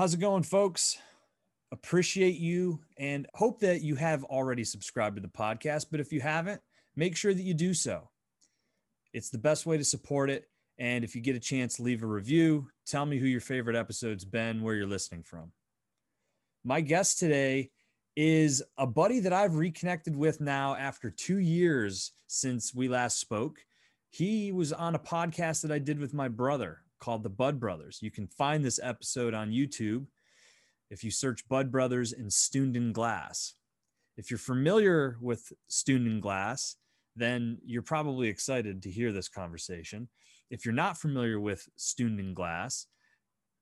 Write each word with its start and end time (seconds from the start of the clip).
How's 0.00 0.14
it 0.14 0.20
going, 0.20 0.44
folks? 0.44 0.96
Appreciate 1.72 2.38
you 2.38 2.80
and 2.96 3.26
hope 3.34 3.60
that 3.60 3.82
you 3.82 3.96
have 3.96 4.24
already 4.24 4.64
subscribed 4.64 5.16
to 5.16 5.20
the 5.20 5.28
podcast. 5.28 5.88
But 5.90 6.00
if 6.00 6.10
you 6.10 6.22
haven't, 6.22 6.62
make 6.96 7.18
sure 7.18 7.34
that 7.34 7.42
you 7.42 7.52
do 7.52 7.74
so. 7.74 8.08
It's 9.12 9.28
the 9.28 9.36
best 9.36 9.66
way 9.66 9.76
to 9.76 9.84
support 9.84 10.30
it. 10.30 10.46
And 10.78 11.04
if 11.04 11.14
you 11.14 11.20
get 11.20 11.36
a 11.36 11.38
chance, 11.38 11.78
leave 11.78 12.02
a 12.02 12.06
review. 12.06 12.68
Tell 12.86 13.04
me 13.04 13.18
who 13.18 13.26
your 13.26 13.42
favorite 13.42 13.76
episode's 13.76 14.24
been, 14.24 14.62
where 14.62 14.74
you're 14.74 14.86
listening 14.86 15.22
from. 15.22 15.52
My 16.64 16.80
guest 16.80 17.18
today 17.18 17.70
is 18.16 18.62
a 18.78 18.86
buddy 18.86 19.20
that 19.20 19.34
I've 19.34 19.56
reconnected 19.56 20.16
with 20.16 20.40
now 20.40 20.76
after 20.76 21.10
two 21.10 21.40
years 21.40 22.12
since 22.26 22.74
we 22.74 22.88
last 22.88 23.20
spoke. 23.20 23.58
He 24.08 24.50
was 24.50 24.72
on 24.72 24.94
a 24.94 24.98
podcast 24.98 25.60
that 25.60 25.70
I 25.70 25.78
did 25.78 25.98
with 25.98 26.14
my 26.14 26.28
brother 26.28 26.84
called 27.00 27.22
The 27.22 27.30
Bud 27.30 27.58
Brothers. 27.58 27.98
You 28.00 28.10
can 28.10 28.28
find 28.28 28.64
this 28.64 28.78
episode 28.82 29.34
on 29.34 29.50
YouTube 29.50 30.06
if 30.90 31.02
you 31.02 31.10
search 31.10 31.48
Bud 31.48 31.72
Brothers 31.72 32.12
and 32.12 32.30
Stundenglass. 32.30 33.54
If 34.16 34.30
you're 34.30 34.38
familiar 34.38 35.16
with 35.20 35.52
Stundenglass, 35.70 36.76
then 37.16 37.58
you're 37.64 37.82
probably 37.82 38.28
excited 38.28 38.82
to 38.82 38.90
hear 38.90 39.12
this 39.12 39.28
conversation. 39.28 40.08
If 40.50 40.64
you're 40.64 40.74
not 40.74 40.98
familiar 40.98 41.40
with 41.40 41.68
Stundenglass, 41.78 42.86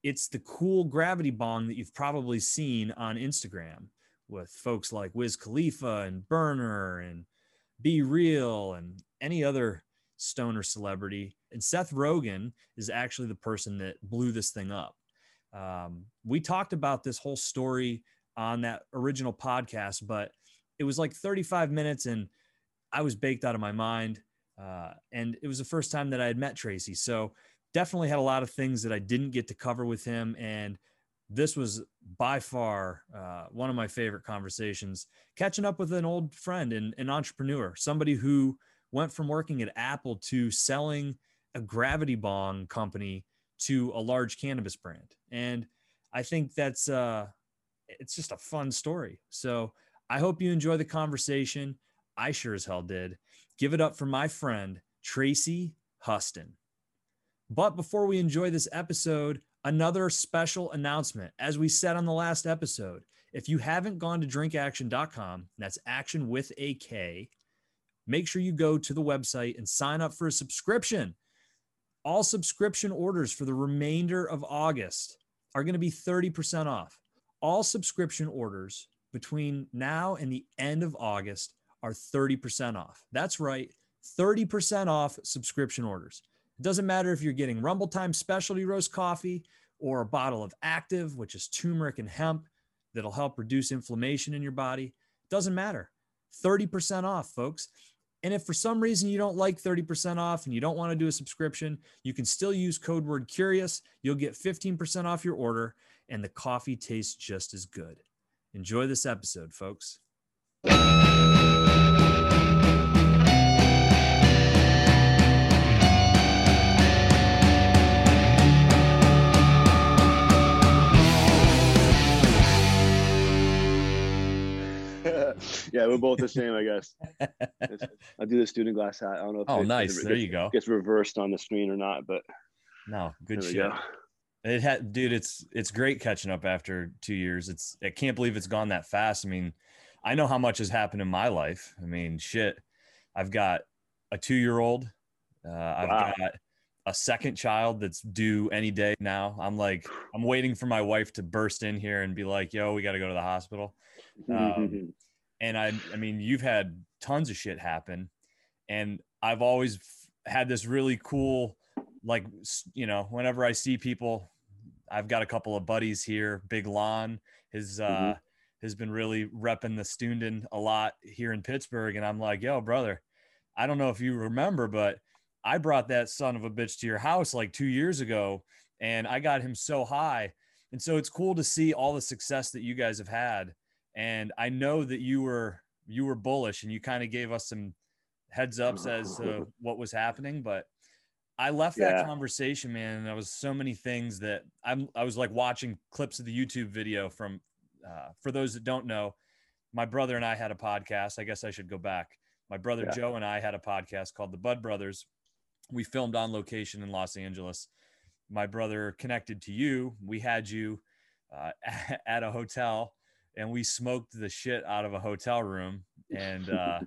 it's 0.03 0.29
the 0.29 0.39
cool 0.41 0.85
gravity 0.85 1.31
bong 1.31 1.67
that 1.69 1.77
you've 1.77 1.95
probably 1.95 2.41
seen 2.41 2.93
on 2.93 3.17
Instagram 3.17 3.87
with 4.29 4.51
folks 4.51 4.93
like 4.93 5.11
Wiz 5.15 5.37
Khalifa 5.37 6.03
and 6.07 6.27
Berner 6.29 7.01
and 7.01 7.25
B-Real 7.81 8.75
and 8.75 9.03
any 9.21 9.43
other 9.43 9.85
stoner 10.19 10.63
celebrity. 10.63 11.37
And 11.53 11.65
Seth 11.65 11.91
Rogen 11.93 12.53
is 12.77 12.91
actually 12.91 13.29
the 13.29 13.35
person 13.35 13.79
that 13.79 13.97
blew 14.03 14.33
this 14.33 14.51
thing 14.51 14.71
up. 14.71 14.95
Um, 15.57 16.05
we 16.27 16.41
talked 16.41 16.75
about 16.75 17.03
this 17.03 17.19
whole 17.19 17.37
story 17.37 18.03
on 18.37 18.61
that 18.63 18.83
original 18.93 19.33
podcast, 19.33 20.07
but 20.07 20.31
it 20.79 20.85
was 20.85 20.99
like 20.99 21.15
35 21.15 21.71
minutes 21.73 22.07
and 22.07 22.29
I 22.93 23.03
was 23.03 23.15
baked 23.15 23.45
out 23.45 23.55
of 23.55 23.61
my 23.61 23.73
mind. 23.73 24.21
Uh, 24.61 24.93
and 25.13 25.37
it 25.43 25.49
was 25.49 25.59
the 25.59 25.65
first 25.65 25.91
time 25.91 26.11
that 26.11 26.21
I 26.21 26.27
had 26.27 26.37
met 26.37 26.57
Tracey. 26.57 26.95
So 26.95 27.33
definitely 27.73 28.09
had 28.09 28.19
a 28.19 28.23
lot 28.23 28.43
of 28.43 28.51
things 28.51 28.83
that 28.83 28.93
I 28.93 28.99
didn't 28.99 29.31
get 29.31 29.49
to 29.49 29.55
cover 29.55 29.85
with 29.85 30.05
him. 30.05 30.37
And 30.39 30.79
this 31.31 31.57
was 31.57 31.83
by 32.19 32.41
far 32.41 33.03
uh, 33.15 33.47
one 33.51 33.71
of 33.71 33.77
my 33.77 33.87
favorite 33.87 34.25
conversations 34.25 35.07
catching 35.37 35.65
up 35.65 35.79
with 35.79 35.93
an 35.93 36.05
old 36.05 36.35
friend 36.35 36.73
and 36.73 36.95
an 36.99 37.11
entrepreneur, 37.11 37.75
somebody 37.77 38.15
who 38.15 38.59
went 38.93 39.13
from 39.13 39.29
working 39.29 39.63
at 39.63 39.73
Apple 39.77 40.17
to 40.17 40.51
selling 40.51 41.17
a 41.55 41.61
gravity 41.61 42.15
bong 42.15 42.67
company 42.67 43.25
to 43.59 43.93
a 43.95 44.01
large 44.01 44.41
cannabis 44.41 44.77
brand. 44.77 45.15
And 45.31 45.67
I 46.13 46.23
think 46.23 46.55
that's 46.55 46.89
uh 46.89 47.27
it's 47.89 48.15
just 48.15 48.33
a 48.33 48.37
fun 48.37 48.71
story. 48.71 49.21
So 49.31 49.73
I 50.11 50.19
hope 50.19 50.43
you 50.43 50.53
enjoy 50.53 50.77
the 50.77 50.85
conversation. 50.85 51.77
I 52.17 52.33
sure 52.33 52.55
as 52.55 52.65
hell 52.65 52.83
did. 52.83 53.19
Give 53.59 53.75
it 53.75 53.81
up 53.81 53.97
for 53.97 54.07
my 54.07 54.29
friend 54.29 54.81
Tracey 55.03 55.75
Huston. 55.99 56.55
But 57.51 57.77
before 57.77 58.07
we 58.07 58.19
enjoy 58.19 58.51
this 58.51 58.69
episode, 58.73 59.41
another 59.65 60.11
special 60.11 60.71
announcement. 60.73 61.33
As 61.39 61.59
we 61.59 61.69
said 61.69 61.97
on 61.97 62.07
the 62.07 62.13
last 62.13 62.47
episode, 62.47 63.03
if 63.33 63.49
you 63.49 63.59
haven't 63.59 63.99
gone 63.99 64.21
to 64.21 64.27
drinkaktion.com, 64.27 65.47
that's 65.59 65.79
action 65.87 66.29
with 66.29 66.53
a 66.57 66.75
K, 66.75 67.29
make 68.09 68.27
sure 68.27 68.43
you 68.43 68.53
go 68.53 68.79
to 68.79 68.95
the 68.95 69.03
website 69.03 69.57
and 69.59 69.69
sign 69.69 70.01
up 70.01 70.15
for 70.15 70.27
a 70.27 70.33
subscription. 70.33 71.15
All 72.05 72.23
subscription 72.23 72.91
orders 72.91 73.33
for 73.33 73.45
the 73.45 73.55
remainder 73.55 74.25
of 74.25 74.45
August 74.49 75.19
are 75.55 75.63
going 75.63 75.75
to 75.75 75.79
be 75.79 75.91
30% 75.91 76.67
off. 76.67 76.99
All 77.41 77.63
subscription 77.63 78.27
orders 78.27 78.89
between 79.13 79.67
now 79.73 80.17
and 80.17 80.33
the 80.33 80.45
end 80.59 80.83
of 80.83 80.97
August 80.99 81.55
are 81.83 81.93
30% 81.93 82.77
off. 82.77 83.05
That's 83.13 83.39
right, 83.39 83.71
30% 84.19 84.89
off 84.89 85.19
subscription 85.23 85.85
orders. 85.85 86.23
It 86.59 86.63
doesn't 86.63 86.87
matter 86.87 87.13
if 87.13 87.23
you're 87.23 87.33
getting 87.33 87.61
Rumble 87.61 87.87
Time 87.87 88.13
specialty 88.13 88.65
roast 88.65 88.91
coffee 88.91 89.45
or 89.79 90.01
a 90.01 90.07
bottle 90.07 90.43
of 90.43 90.55
active, 90.63 91.17
which 91.17 91.35
is 91.35 91.49
turmeric 91.49 91.99
and 91.99 92.09
hemp 92.09 92.45
that'll 92.95 93.13
help 93.13 93.39
reduce 93.39 93.71
inflammation 93.71 94.35
in 94.35 94.43
your 94.43 94.53
body. 94.53 94.87
It 94.87 95.31
doesn't 95.31 95.55
matter. 95.55 95.91
30% 96.45 97.05
off, 97.05 97.29
folks. 97.31 97.69
And 98.23 98.35
if 98.35 98.43
for 98.43 98.53
some 98.53 98.81
reason 98.81 99.09
you 99.09 99.19
don't 99.19 99.37
like 99.37 99.63
30% 99.63 100.19
off 100.19 100.45
and 100.45 100.55
you 100.55 100.61
don't 100.61 100.77
want 100.77 100.91
to 100.91 100.97
do 100.97 101.07
a 101.07 101.13
subscription, 101.13 101.79
you 102.03 102.13
can 102.13 102.25
still 102.25 102.53
use 102.53 102.79
code 102.79 103.05
word 103.05 103.29
curious. 103.29 103.81
You'll 104.03 104.17
get 104.17 104.35
15% 104.35 105.05
off 105.05 105.25
your 105.25 105.37
order 105.37 105.75
and 106.09 106.23
the 106.23 106.29
coffee 106.29 106.77
tastes 106.77 107.15
just 107.15 107.55
as 107.55 107.67
good. 107.67 108.01
Enjoy 108.55 108.87
this 108.87 109.07
episode, 109.07 109.53
folks. 109.53 110.01
Yeah, 125.73 125.87
we're 125.87 125.99
both 125.99 126.19
the 126.19 126.29
same, 126.29 126.55
I 126.55 126.65
guess. 126.65 126.95
I 127.21 128.25
do 128.25 128.39
the 128.39 128.45
Stundenglass 128.45 129.01
hat. 129.01 129.21
I 129.21 129.25
don't 129.25 129.35
know. 129.35 129.41
If 129.43 129.49
oh, 129.49 129.63
it, 129.63 129.67
nice. 129.67 129.99
It 129.99 130.05
there 130.05 130.17
you 130.17 130.29
go. 130.29 130.51
Gets 130.53 130.69
reversed 130.69 131.19
on 131.19 131.31
the 131.31 131.39
screen 131.39 131.71
or 131.71 131.77
not, 131.77 132.07
but 132.07 132.23
no, 132.87 133.15
good 133.25 133.43
shit. 133.45 133.57
go. 133.57 133.73
It 134.45 134.63
had, 134.63 134.93
dude. 134.93 135.13
It's 135.13 135.45
it's 135.53 135.71
great 135.71 136.01
catching 136.01 136.31
up 136.31 136.45
after 136.45 136.93
two 137.01 137.15
years. 137.15 137.49
It's 137.49 137.77
I 137.85 137.91
can't 137.91 138.15
believe 138.15 138.37
it's 138.37 138.47
gone 138.47 138.69
that 138.69 138.89
fast. 138.89 139.27
I 139.27 139.29
mean, 139.29 139.53
I 140.05 140.15
know 140.15 140.27
how 140.27 140.39
much 140.39 140.59
has 140.59 140.69
happened 140.69 141.03
in 141.03 141.09
my 141.09 141.29
life. 141.29 141.75
I 141.83 141.87
mean, 141.87 142.19
shit. 142.19 142.59
I've 143.15 143.31
got 143.31 143.63
a 144.13 144.19
two 144.19 144.35
year 144.35 144.59
old. 144.59 144.91
Uh, 145.45 145.51
I've 145.53 145.89
Wow. 145.89 146.13
got 146.17 146.33
a 146.87 146.95
second 146.95 147.35
child 147.35 147.81
that's 147.81 148.01
due 148.01 148.49
any 148.51 148.71
day 148.71 148.95
now. 148.99 149.37
I'm 149.39 149.59
like, 149.59 149.87
I'm 150.15 150.23
waiting 150.23 150.55
for 150.55 150.67
my 150.67 150.81
wife 150.81 151.13
to 151.15 151.23
burst 151.23 151.63
in 151.63 151.79
here 151.79 152.03
and 152.03 152.15
be 152.15 152.25
like, 152.25 152.55
"Yo, 152.55 152.73
we 152.73 152.83
got 152.83 152.93
to 152.93 152.99
go 152.99 153.09
to 153.09 153.15
the 153.15 153.23
hospital." 153.23 153.75
Um, 154.29 154.93
and 155.41 155.57
I, 155.59 155.81
I 155.93 155.97
mean, 155.97 156.21
you've 156.21 156.41
had 156.41 156.85
tons 157.01 157.31
of 157.31 157.37
shit 157.37 157.59
happen, 157.59 158.11
and 158.69 159.01
I've 159.23 159.43
always 159.43 159.79
had 160.27 160.49
this 160.49 160.67
really 160.67 160.99
cool, 161.03 161.59
like, 162.05 162.27
you 162.75 162.87
know, 162.87 163.05
whenever 163.11 163.45
I 163.45 163.53
see 163.53 163.79
people, 163.79 164.33
I've 164.91 165.09
got 165.09 165.23
a 165.23 165.27
couple 165.27 165.57
of 165.57 165.67
buddies 165.67 166.03
here. 166.05 166.43
Big 166.49 166.67
Lon 166.67 167.21
has 167.53 167.81
uh, 167.81 168.15
Mhm. 168.15 168.21
has 168.63 168.75
been 168.75 168.91
really 168.91 169.27
repping 169.29 169.77
the 169.77 169.85
Stunden 169.85 170.47
a 170.53 170.59
lot 170.59 170.95
here 171.03 171.33
in 171.33 171.43
Pittsburgh, 171.43 171.97
and 171.97 172.05
I'm 172.05 172.19
like, 172.19 172.43
yo, 172.43 172.61
brother, 172.61 173.03
I 173.57 173.67
don't 173.67 173.79
know 173.79 173.91
if 173.91 174.01
you 174.01 174.15
remember, 174.15 174.69
but 174.69 175.01
I 175.45 175.59
brought 175.59 175.89
that 175.89 176.09
son 176.11 176.37
of 176.37 176.45
a 176.45 176.51
bitch 176.51 176.79
to 176.81 176.87
your 176.87 176.99
house 176.99 177.35
like 177.35 177.53
two 177.53 177.67
years 177.67 178.01
ago, 178.01 178.45
and 178.81 179.07
I 179.07 179.21
got 179.21 179.43
him 179.43 179.55
so 179.55 179.85
high, 179.85 180.33
and 180.73 180.83
so 180.83 180.97
it's 180.97 181.11
cool 181.11 181.35
to 181.37 181.45
see 181.45 181.73
all 181.73 181.95
the 181.95 182.01
success 182.03 182.51
that 182.53 182.63
you 182.63 182.75
guys 182.75 182.99
have 182.99 183.09
had 183.09 183.55
and 183.99 184.33
I 184.39 184.49
know 184.49 184.85
that 184.85 185.01
you 185.01 185.23
were 185.23 185.61
you 185.87 186.05
were 186.07 186.15
bullish 186.15 186.63
and 186.63 186.71
you 186.71 186.81
kind 186.81 187.03
of 187.03 187.11
gave 187.11 187.33
us 187.33 187.49
some 187.49 187.75
heads 188.31 188.61
ups 188.61 188.87
as 188.87 189.17
to 189.17 189.49
what 189.61 189.77
was 189.77 189.91
happening, 189.93 190.43
but 190.43 190.65
I 191.39 191.51
left 191.51 191.77
that 191.79 192.07
conversation, 192.07 192.73
man, 192.73 192.99
and 192.99 193.07
there 193.07 193.15
was 193.15 193.31
so 193.31 193.53
many 193.53 193.75
things 193.75 194.21
that 194.21 194.43
I'm 194.65 194.89
I 194.95 195.05
was 195.05 195.17
like 195.17 195.31
watching 195.31 195.79
clips 195.91 196.21
of 196.21 196.27
the 196.27 196.37
YouTube 196.37 196.69
video 196.69 197.09
from 197.09 197.41
uh, 197.87 198.11
for 198.21 198.31
those 198.33 198.55
that 198.55 198.65
don't 198.65 198.87
know, 198.87 199.15
my 199.73 199.85
brother 199.85 200.17
and 200.17 200.25
I 200.25 200.37
had 200.37 200.53
a 200.53 200.57
podcast. 200.57 201.19
I 201.19 201.25
guess 201.25 201.45
I 201.45 201.51
should 201.51 201.69
go 201.69 201.79
back. 201.79 202.19
My 202.49 202.57
brother 202.57 202.85
Yeah. 202.87 202.95
Joe 202.95 203.17
and 203.17 203.25
I 203.25 203.41
had 203.41 203.55
a 203.55 203.59
podcast 203.59 204.15
called 204.15 204.33
The 204.33 204.39
Bud 204.39 204.63
Brothers. 204.63 205.07
We 205.71 205.85
filmed 205.85 206.15
on 206.15 206.33
location 206.33 206.83
in 206.83 206.91
Los 206.91 207.17
Angeles. 207.17 207.69
My 208.31 208.47
brother 208.47 208.95
connected 208.99 209.43
to 209.43 209.53
you. 209.53 209.97
We 210.05 210.21
had 210.21 210.49
you 210.49 210.81
uh, 211.35 211.51
at 212.07 212.23
a 212.23 212.31
hotel 212.31 212.95
and 213.37 213.51
we 213.51 213.63
smoked 213.63 214.19
the 214.19 214.29
shit 214.29 214.65
out 214.65 214.85
of 214.85 214.95
a 214.95 215.01
hotel 215.01 215.43
room 215.43 215.85
and 216.15 216.49
uh, 216.51 216.81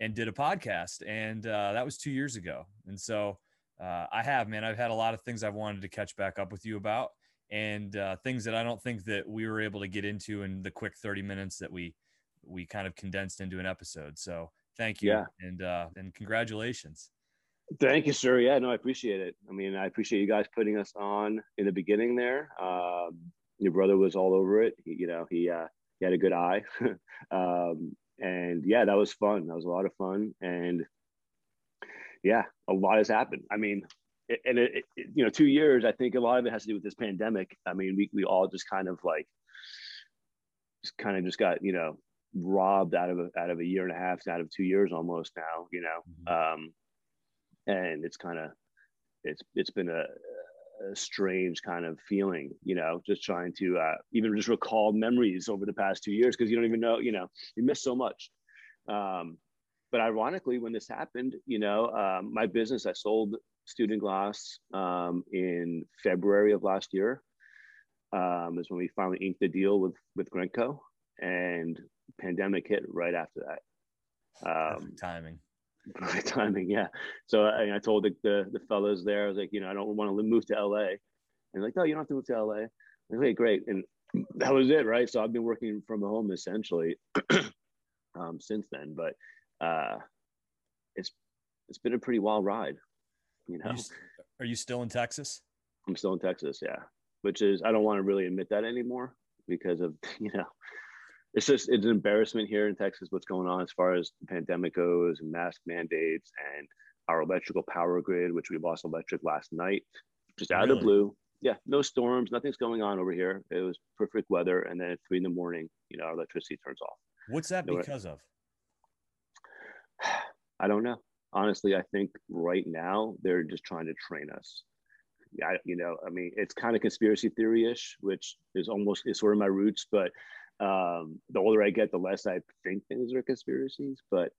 and 0.00 0.14
did 0.14 0.28
a 0.28 0.32
podcast 0.32 1.02
and 1.06 1.46
uh, 1.46 1.72
that 1.72 1.84
was 1.84 1.96
two 1.98 2.10
years 2.10 2.36
ago 2.36 2.64
and 2.86 2.98
so 2.98 3.38
uh, 3.80 4.06
i 4.12 4.22
have 4.22 4.48
man 4.48 4.64
i've 4.64 4.76
had 4.76 4.90
a 4.90 4.94
lot 4.94 5.14
of 5.14 5.20
things 5.22 5.42
i've 5.44 5.54
wanted 5.54 5.82
to 5.82 5.88
catch 5.88 6.14
back 6.16 6.38
up 6.38 6.52
with 6.52 6.64
you 6.64 6.76
about 6.76 7.10
and 7.50 7.96
uh, 7.96 8.16
things 8.22 8.44
that 8.44 8.54
i 8.54 8.62
don't 8.62 8.82
think 8.82 9.04
that 9.04 9.28
we 9.28 9.46
were 9.46 9.60
able 9.60 9.80
to 9.80 9.88
get 9.88 10.04
into 10.04 10.42
in 10.42 10.62
the 10.62 10.70
quick 10.70 10.94
30 11.02 11.22
minutes 11.22 11.58
that 11.58 11.72
we 11.72 11.94
we 12.44 12.64
kind 12.64 12.86
of 12.86 12.94
condensed 12.96 13.40
into 13.40 13.58
an 13.58 13.66
episode 13.66 14.18
so 14.18 14.50
thank 14.76 15.02
you 15.02 15.10
Yeah. 15.10 15.24
and 15.40 15.62
uh, 15.62 15.86
and 15.96 16.14
congratulations 16.14 17.10
Thank 17.80 18.06
you, 18.06 18.14
sir. 18.14 18.38
Yeah, 18.40 18.58
no, 18.60 18.70
I 18.70 18.74
appreciate 18.76 19.20
it. 19.20 19.36
I 19.46 19.52
mean, 19.52 19.76
I 19.76 19.84
appreciate 19.84 20.20
you 20.20 20.26
guys 20.26 20.46
putting 20.54 20.78
us 20.78 20.90
on 20.96 21.42
in 21.58 21.66
the 21.66 21.70
beginning 21.72 22.16
there. 22.16 22.48
Um, 22.58 23.18
your 23.58 23.72
brother 23.72 23.98
was 23.98 24.16
all 24.16 24.32
over 24.32 24.62
it. 24.62 24.72
He, 24.82 24.96
you 24.98 25.06
know, 25.06 25.26
he 25.30 25.50
uh, 25.50 25.66
he 25.98 26.04
had 26.04 26.14
a 26.14 26.18
good 26.18 26.32
eye, 26.32 26.62
um, 27.30 27.96
and 28.18 28.64
yeah, 28.66 28.84
that 28.84 28.96
was 28.96 29.12
fun. 29.12 29.46
That 29.46 29.56
was 29.56 29.64
a 29.64 29.70
lot 29.70 29.86
of 29.86 29.94
fun, 29.96 30.34
and 30.40 30.84
yeah, 32.22 32.44
a 32.68 32.72
lot 32.72 32.98
has 32.98 33.08
happened. 33.08 33.42
I 33.50 33.56
mean, 33.56 33.82
and 34.44 34.58
it, 34.58 34.84
it, 34.96 35.06
you 35.14 35.24
know, 35.24 35.30
two 35.30 35.46
years. 35.46 35.84
I 35.84 35.92
think 35.92 36.14
a 36.14 36.20
lot 36.20 36.38
of 36.38 36.46
it 36.46 36.52
has 36.52 36.62
to 36.62 36.68
do 36.68 36.74
with 36.74 36.82
this 36.84 36.94
pandemic. 36.94 37.56
I 37.66 37.74
mean, 37.74 37.94
we 37.96 38.10
we 38.12 38.24
all 38.24 38.48
just 38.48 38.68
kind 38.68 38.88
of 38.88 38.98
like, 39.04 39.26
just 40.84 40.96
kind 40.98 41.16
of 41.16 41.24
just 41.24 41.38
got 41.38 41.62
you 41.62 41.72
know 41.72 41.98
robbed 42.34 42.94
out 42.94 43.10
of 43.10 43.18
a, 43.18 43.28
out 43.38 43.50
of 43.50 43.60
a 43.60 43.64
year 43.64 43.84
and 43.84 43.92
a 43.92 43.98
half, 43.98 44.26
out 44.28 44.40
of 44.40 44.50
two 44.50 44.64
years 44.64 44.92
almost 44.92 45.32
now. 45.36 45.66
You 45.72 45.82
know, 45.82 46.32
mm-hmm. 46.32 46.54
um, 46.62 46.72
and 47.66 48.04
it's 48.04 48.16
kind 48.16 48.38
of 48.38 48.50
it's 49.24 49.42
it's 49.54 49.70
been 49.70 49.88
a, 49.88 50.04
a, 50.90 50.96
strange 50.96 51.62
kind 51.62 51.84
of 51.84 51.98
feeling. 52.08 52.50
You 52.64 52.74
know, 52.74 53.00
just 53.06 53.22
trying 53.22 53.52
to 53.58 53.78
uh, 53.78 53.96
even 54.12 54.34
just 54.36 54.48
recall 54.48 54.92
memories 54.92 55.48
over 55.48 55.66
the 55.66 55.72
past 55.72 56.02
two 56.02 56.12
years 56.12 56.36
because 56.36 56.50
you 56.50 56.56
don't 56.56 56.66
even 56.66 56.80
know. 56.80 56.98
You 56.98 57.12
know, 57.12 57.28
you 57.56 57.62
miss 57.64 57.82
so 57.82 57.94
much. 57.94 58.30
Um, 58.88 59.38
but 59.90 60.00
ironically, 60.00 60.58
when 60.58 60.72
this 60.72 60.88
happened, 60.88 61.34
you 61.46 61.58
know, 61.58 61.86
um, 61.88 62.32
my 62.32 62.46
business, 62.46 62.86
I 62.86 62.92
sold 62.92 63.36
Stundenglass 63.66 64.58
um, 64.74 65.24
in 65.32 65.84
February 66.02 66.52
of 66.52 66.62
last 66.62 66.88
year. 66.92 67.22
Um, 68.12 68.56
is 68.58 68.70
when 68.70 68.78
we 68.78 68.88
finally 68.96 69.18
inked 69.18 69.40
the 69.40 69.48
deal 69.48 69.80
with 69.80 69.94
with 70.16 70.30
Grenco, 70.30 70.78
and 71.20 71.78
pandemic 72.20 72.66
hit 72.68 72.84
right 72.88 73.14
after 73.14 73.40
that. 73.46 73.60
Um, 74.48 74.94
timing. 75.00 75.38
Timing, 76.24 76.70
yeah. 76.70 76.88
So 77.26 77.44
I, 77.44 77.76
I 77.76 77.78
told 77.78 78.04
the, 78.04 78.14
the, 78.22 78.46
the 78.52 78.60
fellows 78.68 79.04
there, 79.04 79.24
I 79.24 79.28
was 79.28 79.36
like, 79.36 79.50
you 79.52 79.60
know, 79.60 79.68
I 79.68 79.74
don't 79.74 79.96
want 79.96 80.16
to 80.16 80.22
move 80.22 80.46
to 80.46 80.54
LA. 80.54 80.96
And 81.54 81.62
like, 81.62 81.76
no, 81.76 81.84
you 81.84 81.94
don't 81.94 82.00
have 82.00 82.08
to 82.08 82.14
move 82.14 82.26
to 82.26 82.44
LA. 82.44 82.54
Like, 82.54 82.70
okay, 83.14 83.32
great. 83.32 83.64
And 83.66 83.84
that 84.36 84.52
was 84.52 84.70
it, 84.70 84.86
right? 84.86 85.08
So 85.08 85.22
I've 85.22 85.32
been 85.32 85.44
working 85.44 85.82
from 85.86 86.02
home 86.02 86.30
essentially 86.32 86.96
um, 88.18 88.38
since 88.40 88.66
then. 88.70 88.94
But 88.96 89.14
uh, 89.64 89.98
it's 90.96 91.10
it's 91.68 91.78
been 91.78 91.94
a 91.94 91.98
pretty 91.98 92.18
wild 92.18 92.44
ride. 92.44 92.76
You 93.46 93.58
know, 93.58 93.70
are 93.70 93.74
you, 93.74 93.82
are 94.40 94.46
you 94.46 94.56
still 94.56 94.82
in 94.82 94.88
Texas? 94.88 95.42
I'm 95.86 95.96
still 95.96 96.12
in 96.12 96.18
Texas, 96.18 96.60
yeah. 96.62 96.76
Which 97.22 97.42
is 97.42 97.62
I 97.64 97.72
don't 97.72 97.84
want 97.84 97.98
to 97.98 98.02
really 98.02 98.26
admit 98.26 98.48
that 98.50 98.64
anymore 98.64 99.14
because 99.46 99.80
of 99.80 99.94
you 100.18 100.30
know, 100.34 100.46
it's 101.38 101.46
just 101.46 101.68
it's 101.68 101.84
an 101.84 101.92
embarrassment 101.92 102.48
here 102.48 102.66
in 102.66 102.74
Texas 102.74 103.08
what's 103.10 103.24
going 103.24 103.46
on 103.46 103.62
as 103.62 103.70
far 103.70 103.94
as 103.94 104.10
the 104.20 104.26
pandemic 104.26 104.74
goes 104.74 105.20
and 105.20 105.30
mask 105.30 105.60
mandates 105.66 106.32
and 106.56 106.66
our 107.08 107.22
electrical 107.22 107.62
power 107.70 108.00
grid, 108.00 108.34
which 108.34 108.50
we 108.50 108.58
lost 108.58 108.84
electric 108.84 109.22
last 109.22 109.52
night, 109.52 109.82
just 110.36 110.50
out 110.50 110.62
really? 110.62 110.72
of 110.72 110.78
the 110.78 110.84
blue. 110.84 111.16
Yeah, 111.40 111.54
no 111.64 111.80
storms, 111.80 112.32
nothing's 112.32 112.56
going 112.56 112.82
on 112.82 112.98
over 112.98 113.12
here. 113.12 113.44
It 113.52 113.60
was 113.60 113.78
perfect 113.96 114.28
weather, 114.28 114.62
and 114.62 114.80
then 114.80 114.90
at 114.90 114.98
three 115.06 115.18
in 115.18 115.22
the 115.22 115.28
morning, 115.28 115.68
you 115.90 115.98
know, 115.98 116.06
our 116.06 116.14
electricity 116.14 116.58
turns 116.64 116.80
off. 116.82 116.96
What's 117.28 117.50
that 117.50 117.66
because 117.66 118.04
of? 118.04 118.18
I 120.60 120.66
don't 120.66 120.82
know. 120.82 120.96
Honestly, 121.32 121.76
I 121.76 121.82
think 121.92 122.10
right 122.28 122.64
now 122.66 123.14
they're 123.22 123.44
just 123.44 123.62
trying 123.62 123.86
to 123.86 123.94
train 123.94 124.26
us. 124.36 124.64
Yeah, 125.32 125.52
you 125.64 125.76
know, 125.76 125.98
I 126.04 126.10
mean, 126.10 126.32
it's 126.34 126.52
kind 126.54 126.74
of 126.74 126.82
conspiracy 126.82 127.28
theory 127.28 127.70
ish, 127.70 127.96
which 128.00 128.36
is 128.56 128.68
almost 128.68 129.02
is 129.06 129.20
sort 129.20 129.34
of 129.34 129.38
my 129.38 129.46
roots. 129.46 129.86
But 129.92 130.10
um, 130.60 131.20
the 131.30 131.40
older 131.40 131.62
I 131.62 131.70
get, 131.70 131.90
the 131.90 131.98
less 131.98 132.26
I 132.26 132.40
think 132.64 132.82
things 132.86 133.12
are 133.14 133.22
conspiracies. 133.22 133.98
But 134.10 134.30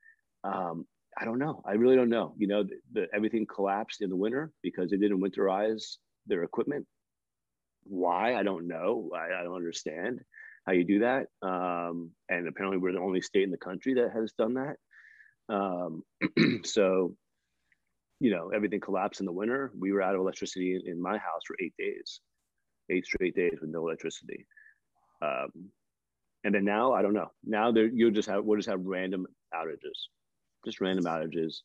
um, 0.43 0.85
I 1.17 1.25
don't 1.25 1.39
know. 1.39 1.61
I 1.65 1.73
really 1.73 1.95
don't 1.95 2.09
know. 2.09 2.33
You 2.37 2.47
know, 2.47 2.63
the, 2.63 2.79
the, 2.93 3.07
everything 3.13 3.45
collapsed 3.45 4.01
in 4.01 4.09
the 4.09 4.15
winter 4.15 4.51
because 4.61 4.89
they 4.89 4.97
didn't 4.97 5.21
winterize 5.21 5.97
their 6.27 6.43
equipment. 6.43 6.85
Why? 7.83 8.35
I 8.35 8.43
don't 8.43 8.67
know. 8.67 9.11
I, 9.15 9.39
I 9.39 9.43
don't 9.43 9.55
understand 9.55 10.21
how 10.65 10.73
you 10.73 10.83
do 10.83 10.99
that. 10.99 11.27
Um, 11.41 12.11
and 12.29 12.47
apparently, 12.47 12.77
we're 12.77 12.93
the 12.93 12.99
only 12.99 13.21
state 13.21 13.43
in 13.43 13.51
the 13.51 13.57
country 13.57 13.95
that 13.95 14.11
has 14.13 14.33
done 14.37 14.55
that. 14.55 14.75
Um, 15.49 16.03
so, 16.63 17.15
you 18.19 18.31
know, 18.31 18.49
everything 18.53 18.79
collapsed 18.79 19.19
in 19.19 19.25
the 19.25 19.31
winter. 19.31 19.71
We 19.77 19.91
were 19.91 20.01
out 20.01 20.15
of 20.15 20.21
electricity 20.21 20.75
in, 20.75 20.81
in 20.85 21.01
my 21.01 21.17
house 21.17 21.41
for 21.47 21.55
eight 21.59 21.73
days, 21.79 22.19
eight 22.89 23.05
straight 23.05 23.35
days 23.35 23.57
with 23.59 23.69
no 23.69 23.87
electricity. 23.87 24.45
Um, 25.21 25.71
and 26.43 26.53
then 26.53 26.63
now, 26.63 26.93
I 26.93 27.01
don't 27.01 27.13
know. 27.13 27.31
Now 27.43 27.73
you'll 27.73 28.11
just 28.11 28.29
have 28.29 28.43
we'll 28.43 28.57
just 28.57 28.69
have 28.69 28.81
random 28.81 29.27
outages, 29.53 30.07
just 30.65 30.79
random 30.79 31.05
outages, 31.05 31.57